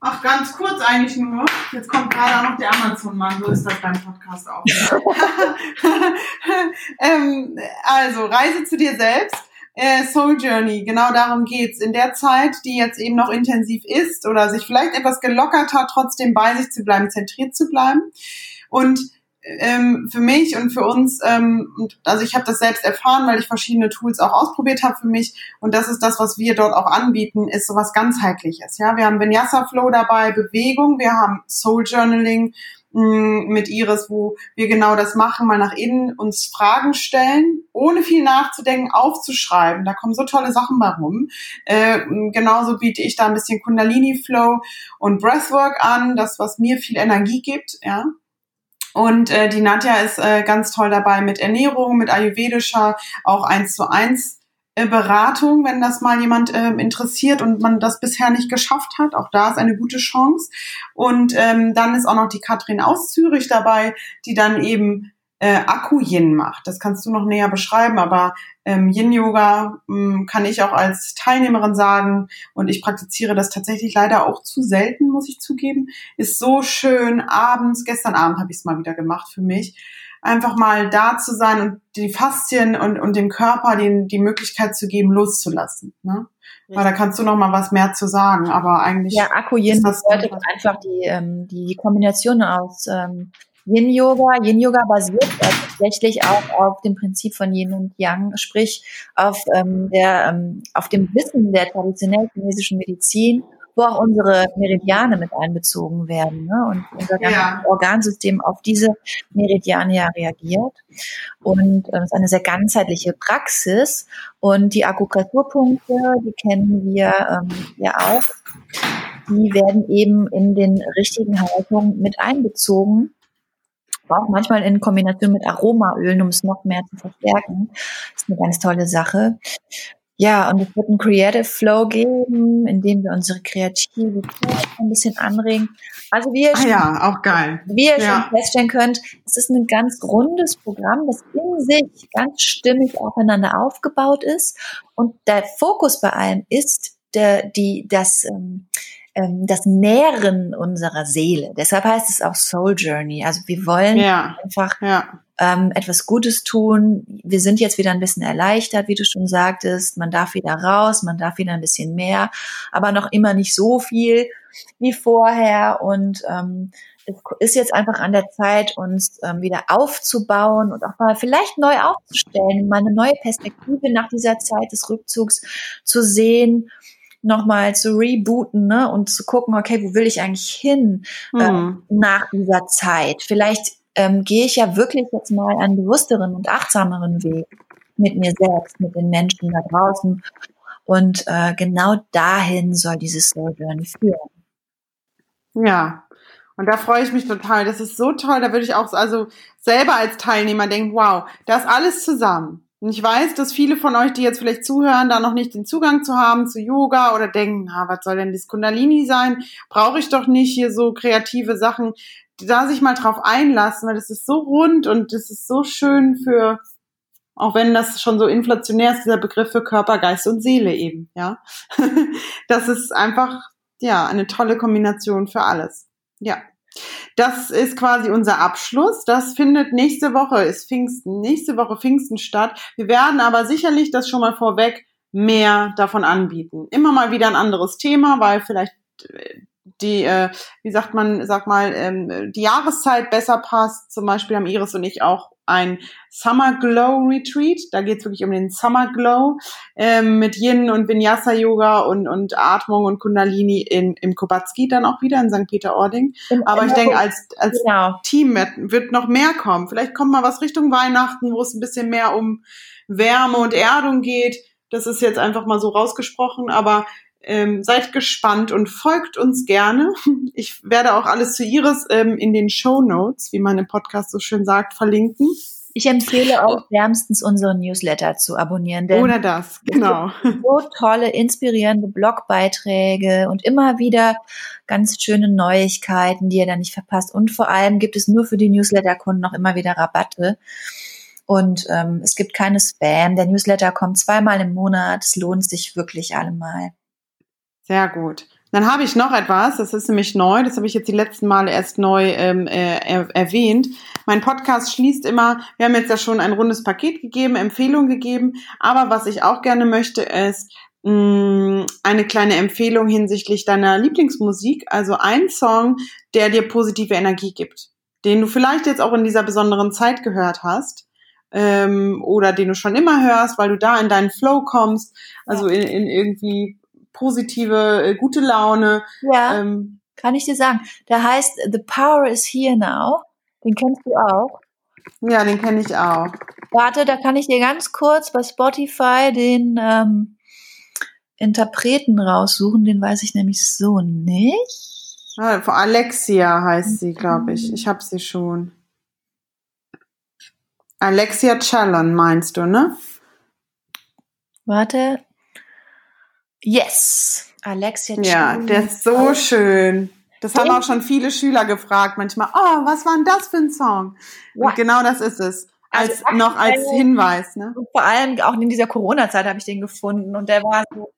Ach, 0.03 0.19
ganz 0.23 0.53
kurz 0.53 0.81
eigentlich 0.81 1.15
nur. 1.17 1.45
Jetzt 1.71 1.87
kommt 1.87 2.11
gerade 2.11 2.39
auch 2.39 2.49
noch 2.49 2.57
der 2.57 2.73
Amazon-Mann. 2.73 3.39
So 3.39 3.51
ist 3.51 3.63
das 3.63 3.79
beim 3.81 3.93
Podcast 3.93 4.49
auch. 4.49 4.65
ähm, 6.99 7.55
also, 7.83 8.25
Reise 8.25 8.63
zu 8.63 8.77
dir 8.77 8.95
selbst. 8.95 9.35
Äh, 9.75 10.03
Soul 10.05 10.41
Journey, 10.41 10.85
genau 10.85 11.13
darum 11.13 11.45
geht's. 11.45 11.79
In 11.79 11.93
der 11.93 12.15
Zeit, 12.15 12.55
die 12.65 12.77
jetzt 12.77 12.99
eben 12.99 13.15
noch 13.15 13.29
intensiv 13.29 13.83
ist 13.85 14.27
oder 14.27 14.49
sich 14.49 14.65
vielleicht 14.65 14.95
etwas 14.95 15.19
gelockert 15.19 15.71
hat, 15.73 15.91
trotzdem 15.93 16.33
bei 16.33 16.55
sich 16.55 16.71
zu 16.71 16.83
bleiben, 16.83 17.11
zentriert 17.11 17.55
zu 17.55 17.69
bleiben. 17.69 18.01
Und 18.71 18.99
ähm, 19.43 20.07
für 20.11 20.19
mich 20.19 20.55
und 20.55 20.71
für 20.71 20.85
uns, 20.85 21.19
ähm, 21.25 21.73
also 22.03 22.23
ich 22.23 22.35
habe 22.35 22.45
das 22.45 22.59
selbst 22.59 22.83
erfahren, 22.83 23.27
weil 23.27 23.39
ich 23.39 23.47
verschiedene 23.47 23.89
Tools 23.89 24.19
auch 24.19 24.33
ausprobiert 24.33 24.83
habe 24.83 24.97
für 25.01 25.07
mich 25.07 25.55
und 25.59 25.73
das 25.73 25.87
ist 25.87 25.99
das, 25.99 26.19
was 26.19 26.37
wir 26.37 26.55
dort 26.55 26.73
auch 26.73 26.85
anbieten, 26.85 27.47
ist 27.47 27.67
sowas 27.67 27.93
ganzheitliches. 27.93 28.77
Ja, 28.77 28.95
wir 28.95 29.05
haben 29.05 29.19
Vinyasa 29.19 29.65
Flow 29.67 29.89
dabei, 29.89 30.31
Bewegung, 30.31 30.99
wir 30.99 31.11
haben 31.11 31.41
Soul 31.47 31.83
Journaling 31.87 32.53
mm, 32.91 33.47
mit 33.47 33.67
Iris, 33.67 34.11
wo 34.11 34.35
wir 34.55 34.67
genau 34.67 34.95
das 34.95 35.15
machen, 35.15 35.47
mal 35.47 35.57
nach 35.57 35.73
innen 35.73 36.13
uns 36.13 36.45
Fragen 36.45 36.93
stellen, 36.93 37.63
ohne 37.73 38.03
viel 38.03 38.23
nachzudenken, 38.23 38.91
aufzuschreiben. 38.91 39.85
Da 39.85 39.95
kommen 39.95 40.13
so 40.13 40.23
tolle 40.23 40.51
Sachen 40.51 40.77
bei 40.77 40.89
rum. 40.89 41.29
Äh, 41.65 42.01
genauso 42.31 42.77
biete 42.77 43.01
ich 43.01 43.15
da 43.15 43.25
ein 43.25 43.33
bisschen 43.33 43.59
Kundalini 43.61 44.21
Flow 44.23 44.61
und 44.99 45.19
Breathwork 45.19 45.83
an, 45.83 46.15
das 46.15 46.37
was 46.37 46.59
mir 46.59 46.77
viel 46.77 46.97
Energie 46.97 47.41
gibt, 47.41 47.79
ja. 47.81 48.05
Und 48.93 49.31
äh, 49.31 49.49
die 49.49 49.61
Nadja 49.61 49.95
ist 49.97 50.19
äh, 50.19 50.43
ganz 50.43 50.71
toll 50.71 50.89
dabei 50.89 51.21
mit 51.21 51.39
Ernährung, 51.39 51.97
mit 51.97 52.09
ayurvedischer, 52.09 52.97
auch 53.23 53.43
eins 53.43 53.75
zu 53.75 53.89
eins 53.89 54.39
äh, 54.75 54.87
Beratung, 54.87 55.65
wenn 55.65 55.81
das 55.81 56.01
mal 56.01 56.21
jemand 56.21 56.53
äh, 56.53 56.69
interessiert 56.69 57.41
und 57.41 57.61
man 57.61 57.79
das 57.79 57.99
bisher 57.99 58.29
nicht 58.29 58.49
geschafft 58.49 58.93
hat. 58.97 59.15
Auch 59.15 59.29
da 59.31 59.49
ist 59.49 59.57
eine 59.57 59.77
gute 59.77 59.97
Chance. 59.97 60.49
Und 60.93 61.33
ähm, 61.35 61.73
dann 61.73 61.95
ist 61.95 62.05
auch 62.05 62.15
noch 62.15 62.29
die 62.29 62.39
Katrin 62.39 62.81
aus 62.81 63.11
Zürich 63.11 63.47
dabei, 63.47 63.95
die 64.25 64.33
dann 64.33 64.63
eben 64.63 65.11
äh, 65.41 65.55
Akku-Yin 65.65 66.35
macht. 66.35 66.67
Das 66.67 66.79
kannst 66.79 67.03
du 67.03 67.11
noch 67.11 67.25
näher 67.25 67.49
beschreiben, 67.49 67.97
aber 67.97 68.35
ähm, 68.63 68.89
Yin-Yoga 68.89 69.81
ähm, 69.89 70.27
kann 70.29 70.45
ich 70.45 70.61
auch 70.61 70.71
als 70.71 71.15
Teilnehmerin 71.15 71.73
sagen 71.73 72.27
und 72.53 72.67
ich 72.67 72.79
praktiziere 72.83 73.33
das 73.33 73.49
tatsächlich 73.49 73.95
leider 73.95 74.27
auch 74.27 74.43
zu 74.43 74.61
selten, 74.61 75.09
muss 75.09 75.27
ich 75.27 75.39
zugeben. 75.39 75.87
Ist 76.15 76.37
so 76.37 76.61
schön 76.61 77.21
abends, 77.21 77.85
gestern 77.85 78.13
Abend 78.13 78.37
habe 78.37 78.51
ich 78.51 78.57
es 78.57 78.65
mal 78.65 78.77
wieder 78.77 78.93
gemacht 78.93 79.33
für 79.33 79.41
mich, 79.41 79.83
einfach 80.21 80.57
mal 80.57 80.91
da 80.91 81.17
zu 81.17 81.33
sein 81.33 81.59
und 81.59 81.81
die 81.95 82.13
Faszien 82.13 82.75
und, 82.75 82.99
und 82.99 83.15
dem 83.15 83.29
Körper 83.29 83.75
den, 83.75 84.07
die 84.07 84.19
Möglichkeit 84.19 84.75
zu 84.75 84.87
geben, 84.87 85.11
loszulassen. 85.11 85.95
Ne? 86.03 86.27
Weil 86.67 86.83
da 86.83 86.91
kannst 86.91 87.17
du 87.17 87.23
noch 87.23 87.35
mal 87.35 87.51
was 87.51 87.71
mehr 87.71 87.93
zu 87.93 88.07
sagen, 88.07 88.47
aber 88.47 88.83
eigentlich. 88.83 89.15
Ja, 89.15 89.31
Akku-Yin 89.33 89.81
bedeutet 89.81 90.31
einfach 90.53 90.79
die, 90.79 91.01
ähm, 91.05 91.47
die 91.47 91.75
Kombination 91.75 92.43
aus 92.43 92.85
ähm, 92.87 93.31
Yin-Yoga. 93.73 94.43
Yin-Yoga 94.43 94.83
basiert 94.87 95.25
tatsächlich 95.39 96.23
auch 96.23 96.49
auf 96.59 96.81
dem 96.81 96.95
Prinzip 96.95 97.35
von 97.35 97.53
Yin 97.53 97.73
und 97.73 97.93
Yang, 97.97 98.37
sprich 98.37 98.83
auf, 99.15 99.43
ähm, 99.55 99.89
der, 99.89 100.29
ähm, 100.29 100.63
auf 100.73 100.89
dem 100.89 101.09
Wissen 101.13 101.51
der 101.53 101.69
traditionellen 101.69 102.29
chinesischen 102.33 102.77
Medizin, 102.77 103.43
wo 103.75 103.83
auch 103.83 104.01
unsere 104.01 104.47
Meridiane 104.57 105.17
mit 105.17 105.31
einbezogen 105.33 106.07
werden 106.07 106.45
ne? 106.45 106.67
und 106.69 106.85
unser 106.99 107.17
ganzes 107.17 107.37
ja. 107.37 107.63
Organsystem 107.67 108.41
auf 108.41 108.61
diese 108.61 108.89
Meridiane 109.31 109.95
ja 109.95 110.07
reagiert. 110.15 110.73
Und 111.41 111.87
ähm, 111.87 112.01
es 112.03 112.05
ist 112.05 112.13
eine 112.13 112.27
sehr 112.27 112.41
ganzheitliche 112.41 113.13
Praxis. 113.13 114.07
Und 114.39 114.73
die 114.73 114.85
Akupressurpunkte, 114.85 115.93
die 116.25 116.33
kennen 116.33 116.93
wir 116.93 117.13
ähm, 117.29 117.49
ja 117.77 117.95
auch, 117.97 118.23
die 119.29 119.53
werden 119.53 119.87
eben 119.89 120.27
in 120.27 120.55
den 120.55 120.81
richtigen 120.97 121.39
Haltungen 121.39 121.99
mit 122.01 122.19
einbezogen 122.19 123.13
auch 124.11 124.29
manchmal 124.29 124.63
in 124.63 124.79
Kombination 124.79 125.33
mit 125.33 125.45
Aromaölen, 125.45 126.21
um 126.21 126.27
es 126.27 126.43
noch 126.43 126.63
mehr 126.63 126.81
zu 126.89 126.97
verstärken. 126.97 127.69
Das 127.71 128.23
ist 128.23 128.29
eine 128.29 128.37
ganz 128.37 128.59
tolle 128.59 128.87
Sache. 128.87 129.37
ja, 130.17 130.51
und 130.51 130.61
es 130.61 130.75
wird 130.75 130.87
einen 130.87 130.97
Creative 130.97 131.43
Flow 131.43 131.87
geben, 131.87 132.67
in 132.67 132.81
dem 132.81 133.03
wir 133.03 133.11
unsere 133.11 133.39
Kreativität 133.41 134.25
ein 134.79 134.89
bisschen 134.89 135.17
anregen. 135.17 135.69
Also 136.11 136.31
wie 136.31 136.43
ihr, 136.43 136.51
ah, 136.53 136.57
schon, 136.57 136.69
ja, 136.69 137.09
auch 137.09 137.21
geil. 137.21 137.61
Wie 137.65 137.85
ihr 137.85 137.97
ja. 137.97 138.29
schon 138.29 138.37
feststellen 138.37 138.67
könnt, 138.67 139.01
es 139.25 139.37
ist 139.37 139.49
ein 139.49 139.65
ganz 139.65 139.99
rundes 140.03 140.57
Programm, 140.57 141.07
das 141.07 141.23
in 141.33 141.59
sich 141.59 142.09
ganz 142.13 142.41
stimmig 142.41 142.99
aufeinander 142.99 143.57
aufgebaut 143.59 144.23
ist. 144.23 144.57
Und 144.93 145.15
der 145.25 145.43
Fokus 145.57 146.01
bei 146.01 146.09
allem 146.09 146.45
ist 146.49 146.97
der, 147.13 147.49
die, 147.49 147.87
das, 147.89 148.25
ähm, 148.25 148.67
ähm, 149.13 149.45
das 149.45 149.65
Nähren 149.65 150.55
unserer 150.55 151.05
Seele. 151.05 151.53
Deshalb 151.57 151.83
heißt 151.83 152.09
es 152.09 152.21
auch 152.21 152.35
Soul 152.35 152.75
Journey. 152.77 153.25
Also 153.25 153.41
wir 153.45 153.65
wollen 153.65 153.97
ja. 153.97 154.37
einfach 154.43 154.81
ja 154.81 155.19
ähm, 155.37 155.71
etwas 155.73 156.05
Gutes 156.05 156.43
tun. 156.43 157.03
Wir 157.23 157.41
sind 157.41 157.59
jetzt 157.59 157.77
wieder 157.77 157.91
ein 157.91 157.99
bisschen 157.99 158.23
erleichtert, 158.23 158.87
wie 158.87 158.95
du 158.95 159.03
schon 159.03 159.27
sagtest. 159.27 159.97
Man 159.97 160.11
darf 160.11 160.33
wieder 160.33 160.53
raus, 160.53 161.03
man 161.03 161.17
darf 161.17 161.39
wieder 161.39 161.53
ein 161.53 161.61
bisschen 161.61 161.95
mehr, 161.95 162.29
aber 162.71 162.91
noch 162.91 163.11
immer 163.11 163.33
nicht 163.33 163.55
so 163.55 163.79
viel 163.79 164.27
wie 164.79 164.93
vorher. 164.93 165.79
Und 165.81 166.21
ähm, 166.29 166.71
es 167.05 167.15
ist 167.39 167.55
jetzt 167.55 167.73
einfach 167.73 167.99
an 167.99 168.13
der 168.13 168.29
Zeit, 168.29 168.77
uns 168.77 169.19
ähm, 169.23 169.41
wieder 169.41 169.63
aufzubauen 169.67 170.71
und 170.71 170.83
auch 170.85 170.97
mal 170.99 171.15
vielleicht 171.15 171.57
neu 171.57 171.79
aufzustellen, 171.81 172.69
mal 172.69 172.77
eine 172.77 172.93
neue 172.93 173.15
Perspektive 173.21 173.91
nach 173.91 174.07
dieser 174.09 174.37
Zeit 174.37 174.71
des 174.71 174.89
Rückzugs 174.89 175.41
zu 175.83 176.03
sehen 176.03 176.69
nochmal 177.21 177.75
zu 177.75 177.97
rebooten 177.97 178.67
ne, 178.67 178.91
und 178.91 179.09
zu 179.09 179.23
gucken, 179.25 179.55
okay, 179.55 179.83
wo 179.83 179.93
will 179.93 180.07
ich 180.07 180.21
eigentlich 180.21 180.49
hin 180.49 181.05
äh, 181.37 181.51
mhm. 181.51 181.83
nach 181.89 182.29
dieser 182.31 182.65
Zeit? 182.67 183.21
Vielleicht 183.21 183.77
ähm, 183.95 184.23
gehe 184.23 184.45
ich 184.45 184.55
ja 184.55 184.75
wirklich 184.75 185.07
jetzt 185.11 185.31
mal 185.31 185.57
einen 185.61 185.75
bewussteren 185.75 186.35
und 186.35 186.49
achtsameren 186.49 187.21
Weg 187.23 187.47
mit 187.97 188.15
mir 188.17 188.33
selbst, 188.37 188.79
mit 188.79 188.95
den 188.95 189.09
Menschen 189.09 189.51
da 189.51 189.61
draußen. 189.69 190.23
Und 190.85 191.23
äh, 191.27 191.53
genau 191.55 191.97
dahin 192.11 192.73
soll 192.73 192.97
dieses 192.97 193.29
Soul 193.29 193.53
Journey 193.57 193.85
führen. 193.85 194.29
Ja, 195.53 196.03
und 196.61 196.65
da 196.67 196.77
freue 196.77 197.03
ich 197.03 197.11
mich 197.11 197.27
total. 197.27 197.65
Das 197.65 197.81
ist 197.81 197.97
so 197.97 198.11
toll. 198.13 198.39
Da 198.39 198.51
würde 198.51 198.63
ich 198.63 198.75
auch 198.75 198.91
also 198.93 199.27
selber 199.57 199.95
als 199.95 200.17
Teilnehmer 200.17 200.67
denken, 200.67 200.93
wow, 200.93 201.23
da 201.45 201.57
ist 201.57 201.67
alles 201.67 202.03
zusammen. 202.05 202.67
Und 202.81 202.89
ich 202.89 203.01
weiß, 203.01 203.35
dass 203.35 203.53
viele 203.53 203.77
von 203.77 203.95
euch, 203.95 204.11
die 204.13 204.23
jetzt 204.23 204.39
vielleicht 204.39 204.65
zuhören, 204.65 205.07
da 205.07 205.19
noch 205.19 205.33
nicht 205.33 205.53
den 205.53 205.65
Zugang 205.65 206.03
zu 206.03 206.15
haben 206.15 206.47
zu 206.47 206.59
Yoga 206.59 207.13
oder 207.13 207.27
denken, 207.27 207.65
na, 207.65 207.85
was 207.87 207.99
soll 208.03 208.15
denn 208.17 208.33
das 208.33 208.47
Kundalini 208.47 209.05
sein? 209.05 209.43
Brauche 209.69 209.99
ich 209.99 210.09
doch 210.09 210.25
nicht 210.25 210.53
hier 210.53 210.73
so 210.73 210.91
kreative 210.91 211.57
Sachen 211.57 211.93
da 212.47 212.67
sich 212.67 212.81
mal 212.81 212.93
drauf 212.93 213.17
einlassen, 213.23 213.87
weil 213.87 213.95
das 213.95 214.09
ist 214.09 214.25
so 214.25 214.39
rund 214.39 214.87
und 214.87 215.13
das 215.13 215.29
ist 215.29 215.47
so 215.47 215.63
schön 215.63 216.17
für, 216.17 216.59
auch 217.35 217.55
wenn 217.55 217.73
das 217.73 218.01
schon 218.01 218.19
so 218.19 218.27
inflationär 218.27 218.93
ist, 218.93 219.03
dieser 219.05 219.17
Begriff 219.17 219.51
für 219.51 219.63
Körper, 219.63 219.97
Geist 219.99 220.27
und 220.27 220.41
Seele 220.41 220.73
eben, 220.73 221.09
ja. 221.15 221.41
das 222.47 222.67
ist 222.67 222.91
einfach, 222.91 223.41
ja, 223.79 224.07
eine 224.07 224.27
tolle 224.27 224.57
Kombination 224.57 225.27
für 225.27 225.41
alles. 225.41 225.87
Ja. 226.19 226.37
Das 227.15 227.49
ist 227.49 227.77
quasi 227.77 228.09
unser 228.09 228.39
Abschluss. 228.39 229.03
Das 229.05 229.33
findet 229.33 229.73
nächste 229.73 230.13
Woche, 230.13 230.43
ist 230.43 230.67
Pfingsten, 230.67 231.19
nächste 231.19 231.57
Woche 231.57 231.77
Pfingsten 231.77 232.17
statt. 232.17 232.59
Wir 232.77 232.87
werden 232.87 233.19
aber 233.19 233.45
sicherlich 233.45 233.91
das 233.91 234.09
schon 234.09 234.21
mal 234.21 234.35
vorweg 234.35 234.85
mehr 235.11 235.73
davon 235.75 236.03
anbieten. 236.03 236.67
Immer 236.71 236.91
mal 236.91 237.11
wieder 237.11 237.27
ein 237.27 237.35
anderes 237.35 237.77
Thema, 237.77 238.19
weil 238.19 238.41
vielleicht 238.41 238.73
äh, 239.09 239.41
die, 239.81 240.03
äh, 240.03 240.29
wie 240.63 240.71
sagt 240.71 240.93
man, 240.93 241.25
sag 241.25 241.47
mal, 241.47 241.73
ähm, 241.75 242.31
die 242.33 242.41
Jahreszeit 242.41 243.09
besser 243.09 243.39
passt. 243.39 243.91
Zum 243.91 244.05
Beispiel 244.05 244.35
haben 244.35 244.45
Iris 244.45 244.75
und 244.75 244.83
ich 244.83 245.01
auch 245.01 245.31
ein 245.51 245.79
Summer 246.09 246.57
Glow 246.59 247.07
Retreat. 247.07 247.59
Da 247.71 247.81
geht 247.81 247.99
es 247.99 248.05
wirklich 248.05 248.23
um 248.23 248.31
den 248.31 248.49
Summer 248.49 248.91
Glow 248.91 249.37
ähm, 249.75 250.19
mit 250.19 250.37
Yin 250.37 250.71
und 250.71 250.87
Vinyasa 250.87 251.33
Yoga 251.33 251.79
und, 251.81 252.07
und 252.07 252.37
Atmung 252.37 252.85
und 252.85 252.99
Kundalini 252.99 253.61
in, 253.61 253.95
im 254.01 254.15
Kobatski 254.15 254.67
dann 254.67 254.85
auch 254.85 255.01
wieder 255.01 255.21
in 255.21 255.29
St. 255.29 255.47
Peter-Ording. 255.47 256.13
Aber 256.45 256.65
ich 256.65 256.73
denke, 256.73 256.97
als, 256.97 257.27
als 257.37 257.61
genau. 257.63 257.99
Team 258.03 258.35
wird 258.57 258.91
noch 258.91 259.07
mehr 259.07 259.33
kommen. 259.33 259.67
Vielleicht 259.67 259.93
kommt 259.93 260.11
mal 260.11 260.23
was 260.23 260.41
Richtung 260.41 260.71
Weihnachten, 260.71 261.31
wo 261.31 261.41
es 261.41 261.53
ein 261.53 261.59
bisschen 261.59 261.89
mehr 261.89 262.15
um 262.15 262.43
Wärme 262.87 263.37
und 263.37 263.53
Erdung 263.53 264.01
geht. 264.01 264.37
Das 264.69 264.87
ist 264.87 265.01
jetzt 265.01 265.19
einfach 265.19 265.45
mal 265.45 265.59
so 265.59 265.69
rausgesprochen, 265.69 266.49
aber 266.49 266.85
ähm, 267.23 267.63
seid 267.63 267.93
gespannt 267.93 268.51
und 268.51 268.67
folgt 268.67 269.17
uns 269.17 269.45
gerne. 269.45 269.93
Ich 270.33 270.63
werde 270.63 270.95
auch 270.95 271.05
alles 271.05 271.35
zu 271.35 271.43
Iris 271.43 271.85
ähm, 271.89 272.17
in 272.17 272.31
den 272.31 272.49
Show 272.49 272.81
Notes, 272.81 273.33
wie 273.33 273.39
man 273.39 273.57
im 273.57 273.67
Podcast 273.67 274.11
so 274.11 274.19
schön 274.19 274.45
sagt, 274.45 274.73
verlinken. 274.73 275.27
Ich 275.73 275.85
empfehle 275.85 276.45
auch 276.45 276.69
wärmstens 276.69 277.21
unseren 277.21 277.59
Newsletter 277.59 278.15
zu 278.15 278.37
abonnieren. 278.37 278.87
Denn 278.87 279.03
Oder 279.03 279.19
das, 279.19 279.61
genau. 279.65 280.09
So 280.23 280.61
tolle, 280.77 281.09
inspirierende 281.09 281.89
Blogbeiträge 281.89 283.27
und 283.29 283.43
immer 283.45 283.77
wieder 283.77 284.15
ganz 284.67 285.01
schöne 285.01 285.29
Neuigkeiten, 285.29 286.29
die 286.29 286.37
ihr 286.37 286.45
dann 286.45 286.59
nicht 286.59 286.73
verpasst. 286.73 287.13
Und 287.13 287.29
vor 287.29 287.49
allem 287.49 287.79
gibt 287.79 287.97
es 287.97 288.07
nur 288.07 288.25
für 288.25 288.37
die 288.37 288.49
Newsletter-Kunden 288.49 289.21
noch 289.21 289.33
immer 289.33 289.55
wieder 289.55 289.71
Rabatte. 289.71 290.37
Und 291.25 291.65
ähm, 291.69 292.01
es 292.03 292.15
gibt 292.15 292.33
keine 292.33 292.59
Spam. 292.59 293.15
Der 293.15 293.25
Newsletter 293.25 293.71
kommt 293.71 293.97
zweimal 293.97 294.41
im 294.41 294.53
Monat. 294.53 295.03
Es 295.03 295.15
lohnt 295.15 295.43
sich 295.43 295.75
wirklich 295.75 296.15
allemal. 296.15 296.71
Sehr 297.71 297.87
gut. 297.87 298.27
Dann 298.51 298.69
habe 298.69 298.83
ich 298.83 298.97
noch 298.97 299.13
etwas, 299.13 299.55
das 299.55 299.73
ist 299.73 299.87
nämlich 299.87 300.13
neu, 300.13 300.43
das 300.43 300.57
habe 300.57 300.67
ich 300.67 300.73
jetzt 300.73 300.89
die 300.89 300.91
letzten 300.91 301.25
Male 301.25 301.51
erst 301.51 301.77
neu 301.77 302.03
ähm, 302.03 302.47
äh, 302.47 303.05
erwähnt. 303.13 303.69
Mein 304.05 304.19
Podcast 304.19 304.75
schließt 304.75 305.05
immer, 305.05 305.39
wir 305.55 305.67
haben 305.67 305.75
jetzt 305.75 305.89
ja 305.89 305.95
schon 305.95 306.19
ein 306.19 306.33
rundes 306.33 306.65
Paket 306.65 307.01
gegeben, 307.01 307.37
Empfehlung 307.37 307.87
gegeben, 307.87 308.33
aber 308.59 308.93
was 308.93 309.05
ich 309.05 309.23
auch 309.23 309.41
gerne 309.41 309.65
möchte, 309.65 310.01
ist 310.01 310.53
mh, 310.83 310.91
mm, 310.91 311.65
eine 311.83 312.05
kleine 312.05 312.35
Empfehlung 312.35 312.89
hinsichtlich 312.89 313.45
deiner 313.45 313.77
Lieblingsmusik, 313.77 314.65
also 314.67 314.97
ein 314.99 315.29
Song, 315.29 315.77
der 316.13 316.29
dir 316.29 316.45
positive 316.45 316.95
Energie 316.95 317.33
gibt, 317.33 317.69
den 318.03 318.19
du 318.19 318.27
vielleicht 318.27 318.65
jetzt 318.65 318.81
auch 318.81 318.91
in 318.91 319.05
dieser 319.05 319.23
besonderen 319.23 319.71
Zeit 319.71 320.03
gehört 320.03 320.43
hast 320.43 320.89
ähm, 321.31 322.03
oder 322.03 322.33
den 322.33 322.49
du 322.49 322.55
schon 322.55 322.75
immer 322.75 323.01
hörst, 323.01 323.37
weil 323.37 323.47
du 323.47 323.57
da 323.57 323.79
in 323.79 323.87
deinen 323.87 324.11
Flow 324.11 324.43
kommst, 324.43 324.93
also 325.25 325.47
in, 325.47 325.61
in 325.61 325.87
irgendwie 325.87 326.57
positive, 326.93 327.83
äh, 327.83 327.95
gute 327.95 328.19
Laune. 328.19 328.83
Ja. 329.01 329.39
Ähm, 329.39 329.81
kann 329.95 330.15
ich 330.15 330.25
dir 330.25 330.35
sagen. 330.35 330.61
Der 330.89 331.03
heißt 331.03 331.33
The 331.51 331.59
Power 331.59 332.07
is 332.07 332.25
Here 332.25 332.57
Now. 332.57 333.03
Den 333.43 333.55
kennst 333.55 333.81
du 333.85 333.91
auch. 333.95 334.39
Ja, 335.01 335.23
den 335.23 335.41
kenne 335.41 335.61
ich 335.61 335.75
auch. 335.75 336.11
Warte, 336.51 336.85
da 336.85 336.97
kann 336.97 337.15
ich 337.15 337.27
dir 337.27 337.39
ganz 337.39 337.71
kurz 337.71 338.11
bei 338.11 338.23
Spotify 338.23 339.11
den 339.13 339.59
ähm, 339.59 340.17
Interpreten 341.17 341.99
raussuchen. 341.99 342.65
Den 342.65 342.81
weiß 342.81 343.03
ich 343.03 343.13
nämlich 343.13 343.47
so 343.47 343.79
nicht. 343.79 345.15
Ah, 345.17 345.39
Alexia 345.45 346.41
heißt 346.41 346.79
sie, 346.79 346.93
glaube 346.93 347.33
ich. 347.33 347.53
Ich 347.53 347.67
habe 347.67 347.83
sie 347.83 347.99
schon. 347.99 348.53
Alexia 350.79 351.37
Chalon 351.37 351.93
meinst 351.93 352.37
du, 352.37 352.47
ne? 352.47 352.75
Warte, 354.45 354.99
Yes. 356.43 357.27
Alexia 357.43 357.95
Ja, 358.01 358.37
der 358.37 358.65
ist 358.65 358.83
so 358.83 359.13
schön. 359.13 359.89
Das 360.21 360.35
haben 360.35 360.51
auch 360.51 360.63
schon 360.63 360.81
viele 360.83 361.11
Schüler 361.11 361.45
gefragt 361.45 361.97
manchmal. 361.97 362.29
Oh, 362.33 362.65
was 362.65 362.85
war 362.85 362.95
denn 362.95 363.05
das 363.05 363.27
für 363.27 363.37
ein 363.37 363.51
Song? 363.51 363.95
Ja. 364.35 364.47
Und 364.47 364.55
genau 364.55 364.83
das 364.83 365.01
ist 365.01 365.19
es. 365.19 365.47
Als, 365.71 366.05
also, 366.05 366.17
noch 366.17 366.35
als 366.37 366.69
Hinweis, 366.69 367.35
ne? 367.35 367.55
Vor 367.71 367.81
allem 367.81 368.19
auch 368.19 368.33
in 368.33 368.49
dieser 368.49 368.67
Corona-Zeit 368.67 369.25
habe 369.25 369.39
ich 369.39 369.45
den 369.45 369.61
gefunden 369.61 370.15
und 370.15 370.27
der 370.27 370.43
war 370.43 370.63
so, 370.75 370.91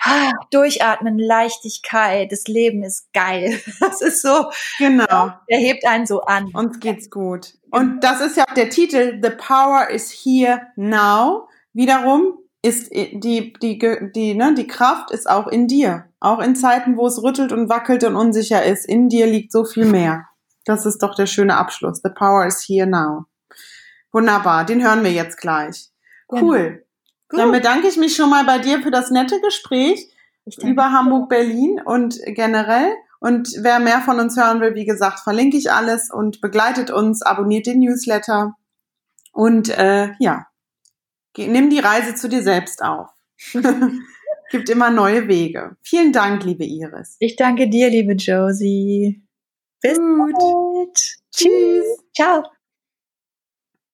ah, 0.00 0.32
durchatmen, 0.50 1.18
Leichtigkeit, 1.18 2.30
das 2.32 2.44
Leben 2.44 2.82
ist 2.82 3.12
geil. 3.12 3.60
Das 3.80 4.02
ist 4.02 4.22
so. 4.22 4.50
Genau. 4.78 5.32
Der 5.48 5.58
hebt 5.58 5.86
einen 5.86 6.06
so 6.06 6.22
an. 6.22 6.50
Uns 6.52 6.80
geht's 6.80 7.08
gut. 7.08 7.54
Und 7.70 8.00
das 8.00 8.20
ist 8.20 8.36
ja 8.36 8.44
auch 8.48 8.54
der 8.54 8.68
Titel, 8.68 9.20
The 9.22 9.30
Power 9.30 9.88
is 9.88 10.10
Here 10.10 10.60
Now. 10.76 11.48
Wiederum, 11.72 12.36
ist 12.62 12.90
die, 12.90 13.54
die, 13.54 13.78
die, 14.14 14.34
ne, 14.34 14.54
die 14.54 14.66
Kraft 14.66 15.10
ist 15.10 15.28
auch 15.28 15.46
in 15.46 15.66
dir. 15.66 16.06
Auch 16.20 16.40
in 16.40 16.54
Zeiten, 16.54 16.96
wo 16.96 17.06
es 17.06 17.22
rüttelt 17.22 17.52
und 17.52 17.70
wackelt 17.70 18.04
und 18.04 18.16
unsicher 18.16 18.62
ist. 18.64 18.86
In 18.86 19.08
dir 19.08 19.26
liegt 19.26 19.52
so 19.52 19.64
viel 19.64 19.86
mehr. 19.86 20.26
Das 20.66 20.84
ist 20.84 20.98
doch 20.98 21.14
der 21.14 21.26
schöne 21.26 21.56
Abschluss. 21.56 22.00
The 22.02 22.10
power 22.10 22.46
is 22.46 22.62
here 22.66 22.86
now. 22.86 23.24
Wunderbar. 24.12 24.66
Den 24.66 24.82
hören 24.82 25.02
wir 25.02 25.12
jetzt 25.12 25.38
gleich. 25.38 25.88
Cool. 26.30 26.84
Gut. 27.28 27.40
Dann 27.40 27.52
bedanke 27.52 27.88
ich 27.88 27.96
mich 27.96 28.14
schon 28.14 28.28
mal 28.28 28.44
bei 28.44 28.58
dir 28.58 28.82
für 28.82 28.90
das 28.90 29.10
nette 29.10 29.40
Gespräch 29.40 30.12
über 30.62 30.92
Hamburg-Berlin 30.92 31.80
und 31.84 32.18
generell. 32.26 32.92
Und 33.20 33.50
wer 33.60 33.78
mehr 33.78 34.00
von 34.00 34.18
uns 34.18 34.36
hören 34.36 34.60
will, 34.60 34.74
wie 34.74 34.84
gesagt, 34.86 35.20
verlinke 35.20 35.56
ich 35.56 35.72
alles 35.72 36.10
und 36.10 36.40
begleitet 36.40 36.90
uns, 36.90 37.22
abonniert 37.22 37.66
den 37.66 37.80
Newsletter. 37.80 38.56
Und 39.32 39.68
äh, 39.70 40.12
ja, 40.18 40.46
Nimm 41.48 41.70
die 41.70 41.78
Reise 41.78 42.14
zu 42.14 42.28
dir 42.28 42.42
selbst 42.42 42.82
auf. 42.82 43.08
Gibt 44.50 44.68
immer 44.68 44.90
neue 44.90 45.28
Wege. 45.28 45.76
Vielen 45.82 46.12
Dank, 46.12 46.44
liebe 46.44 46.64
Iris. 46.64 47.16
Ich 47.20 47.36
danke 47.36 47.68
dir, 47.68 47.88
liebe 47.88 48.14
Josie. 48.14 49.22
Bis 49.80 49.96
Gut. 49.96 50.34
bald. 50.34 51.18
Tschüss. 51.32 51.86
Ciao. 52.14 52.42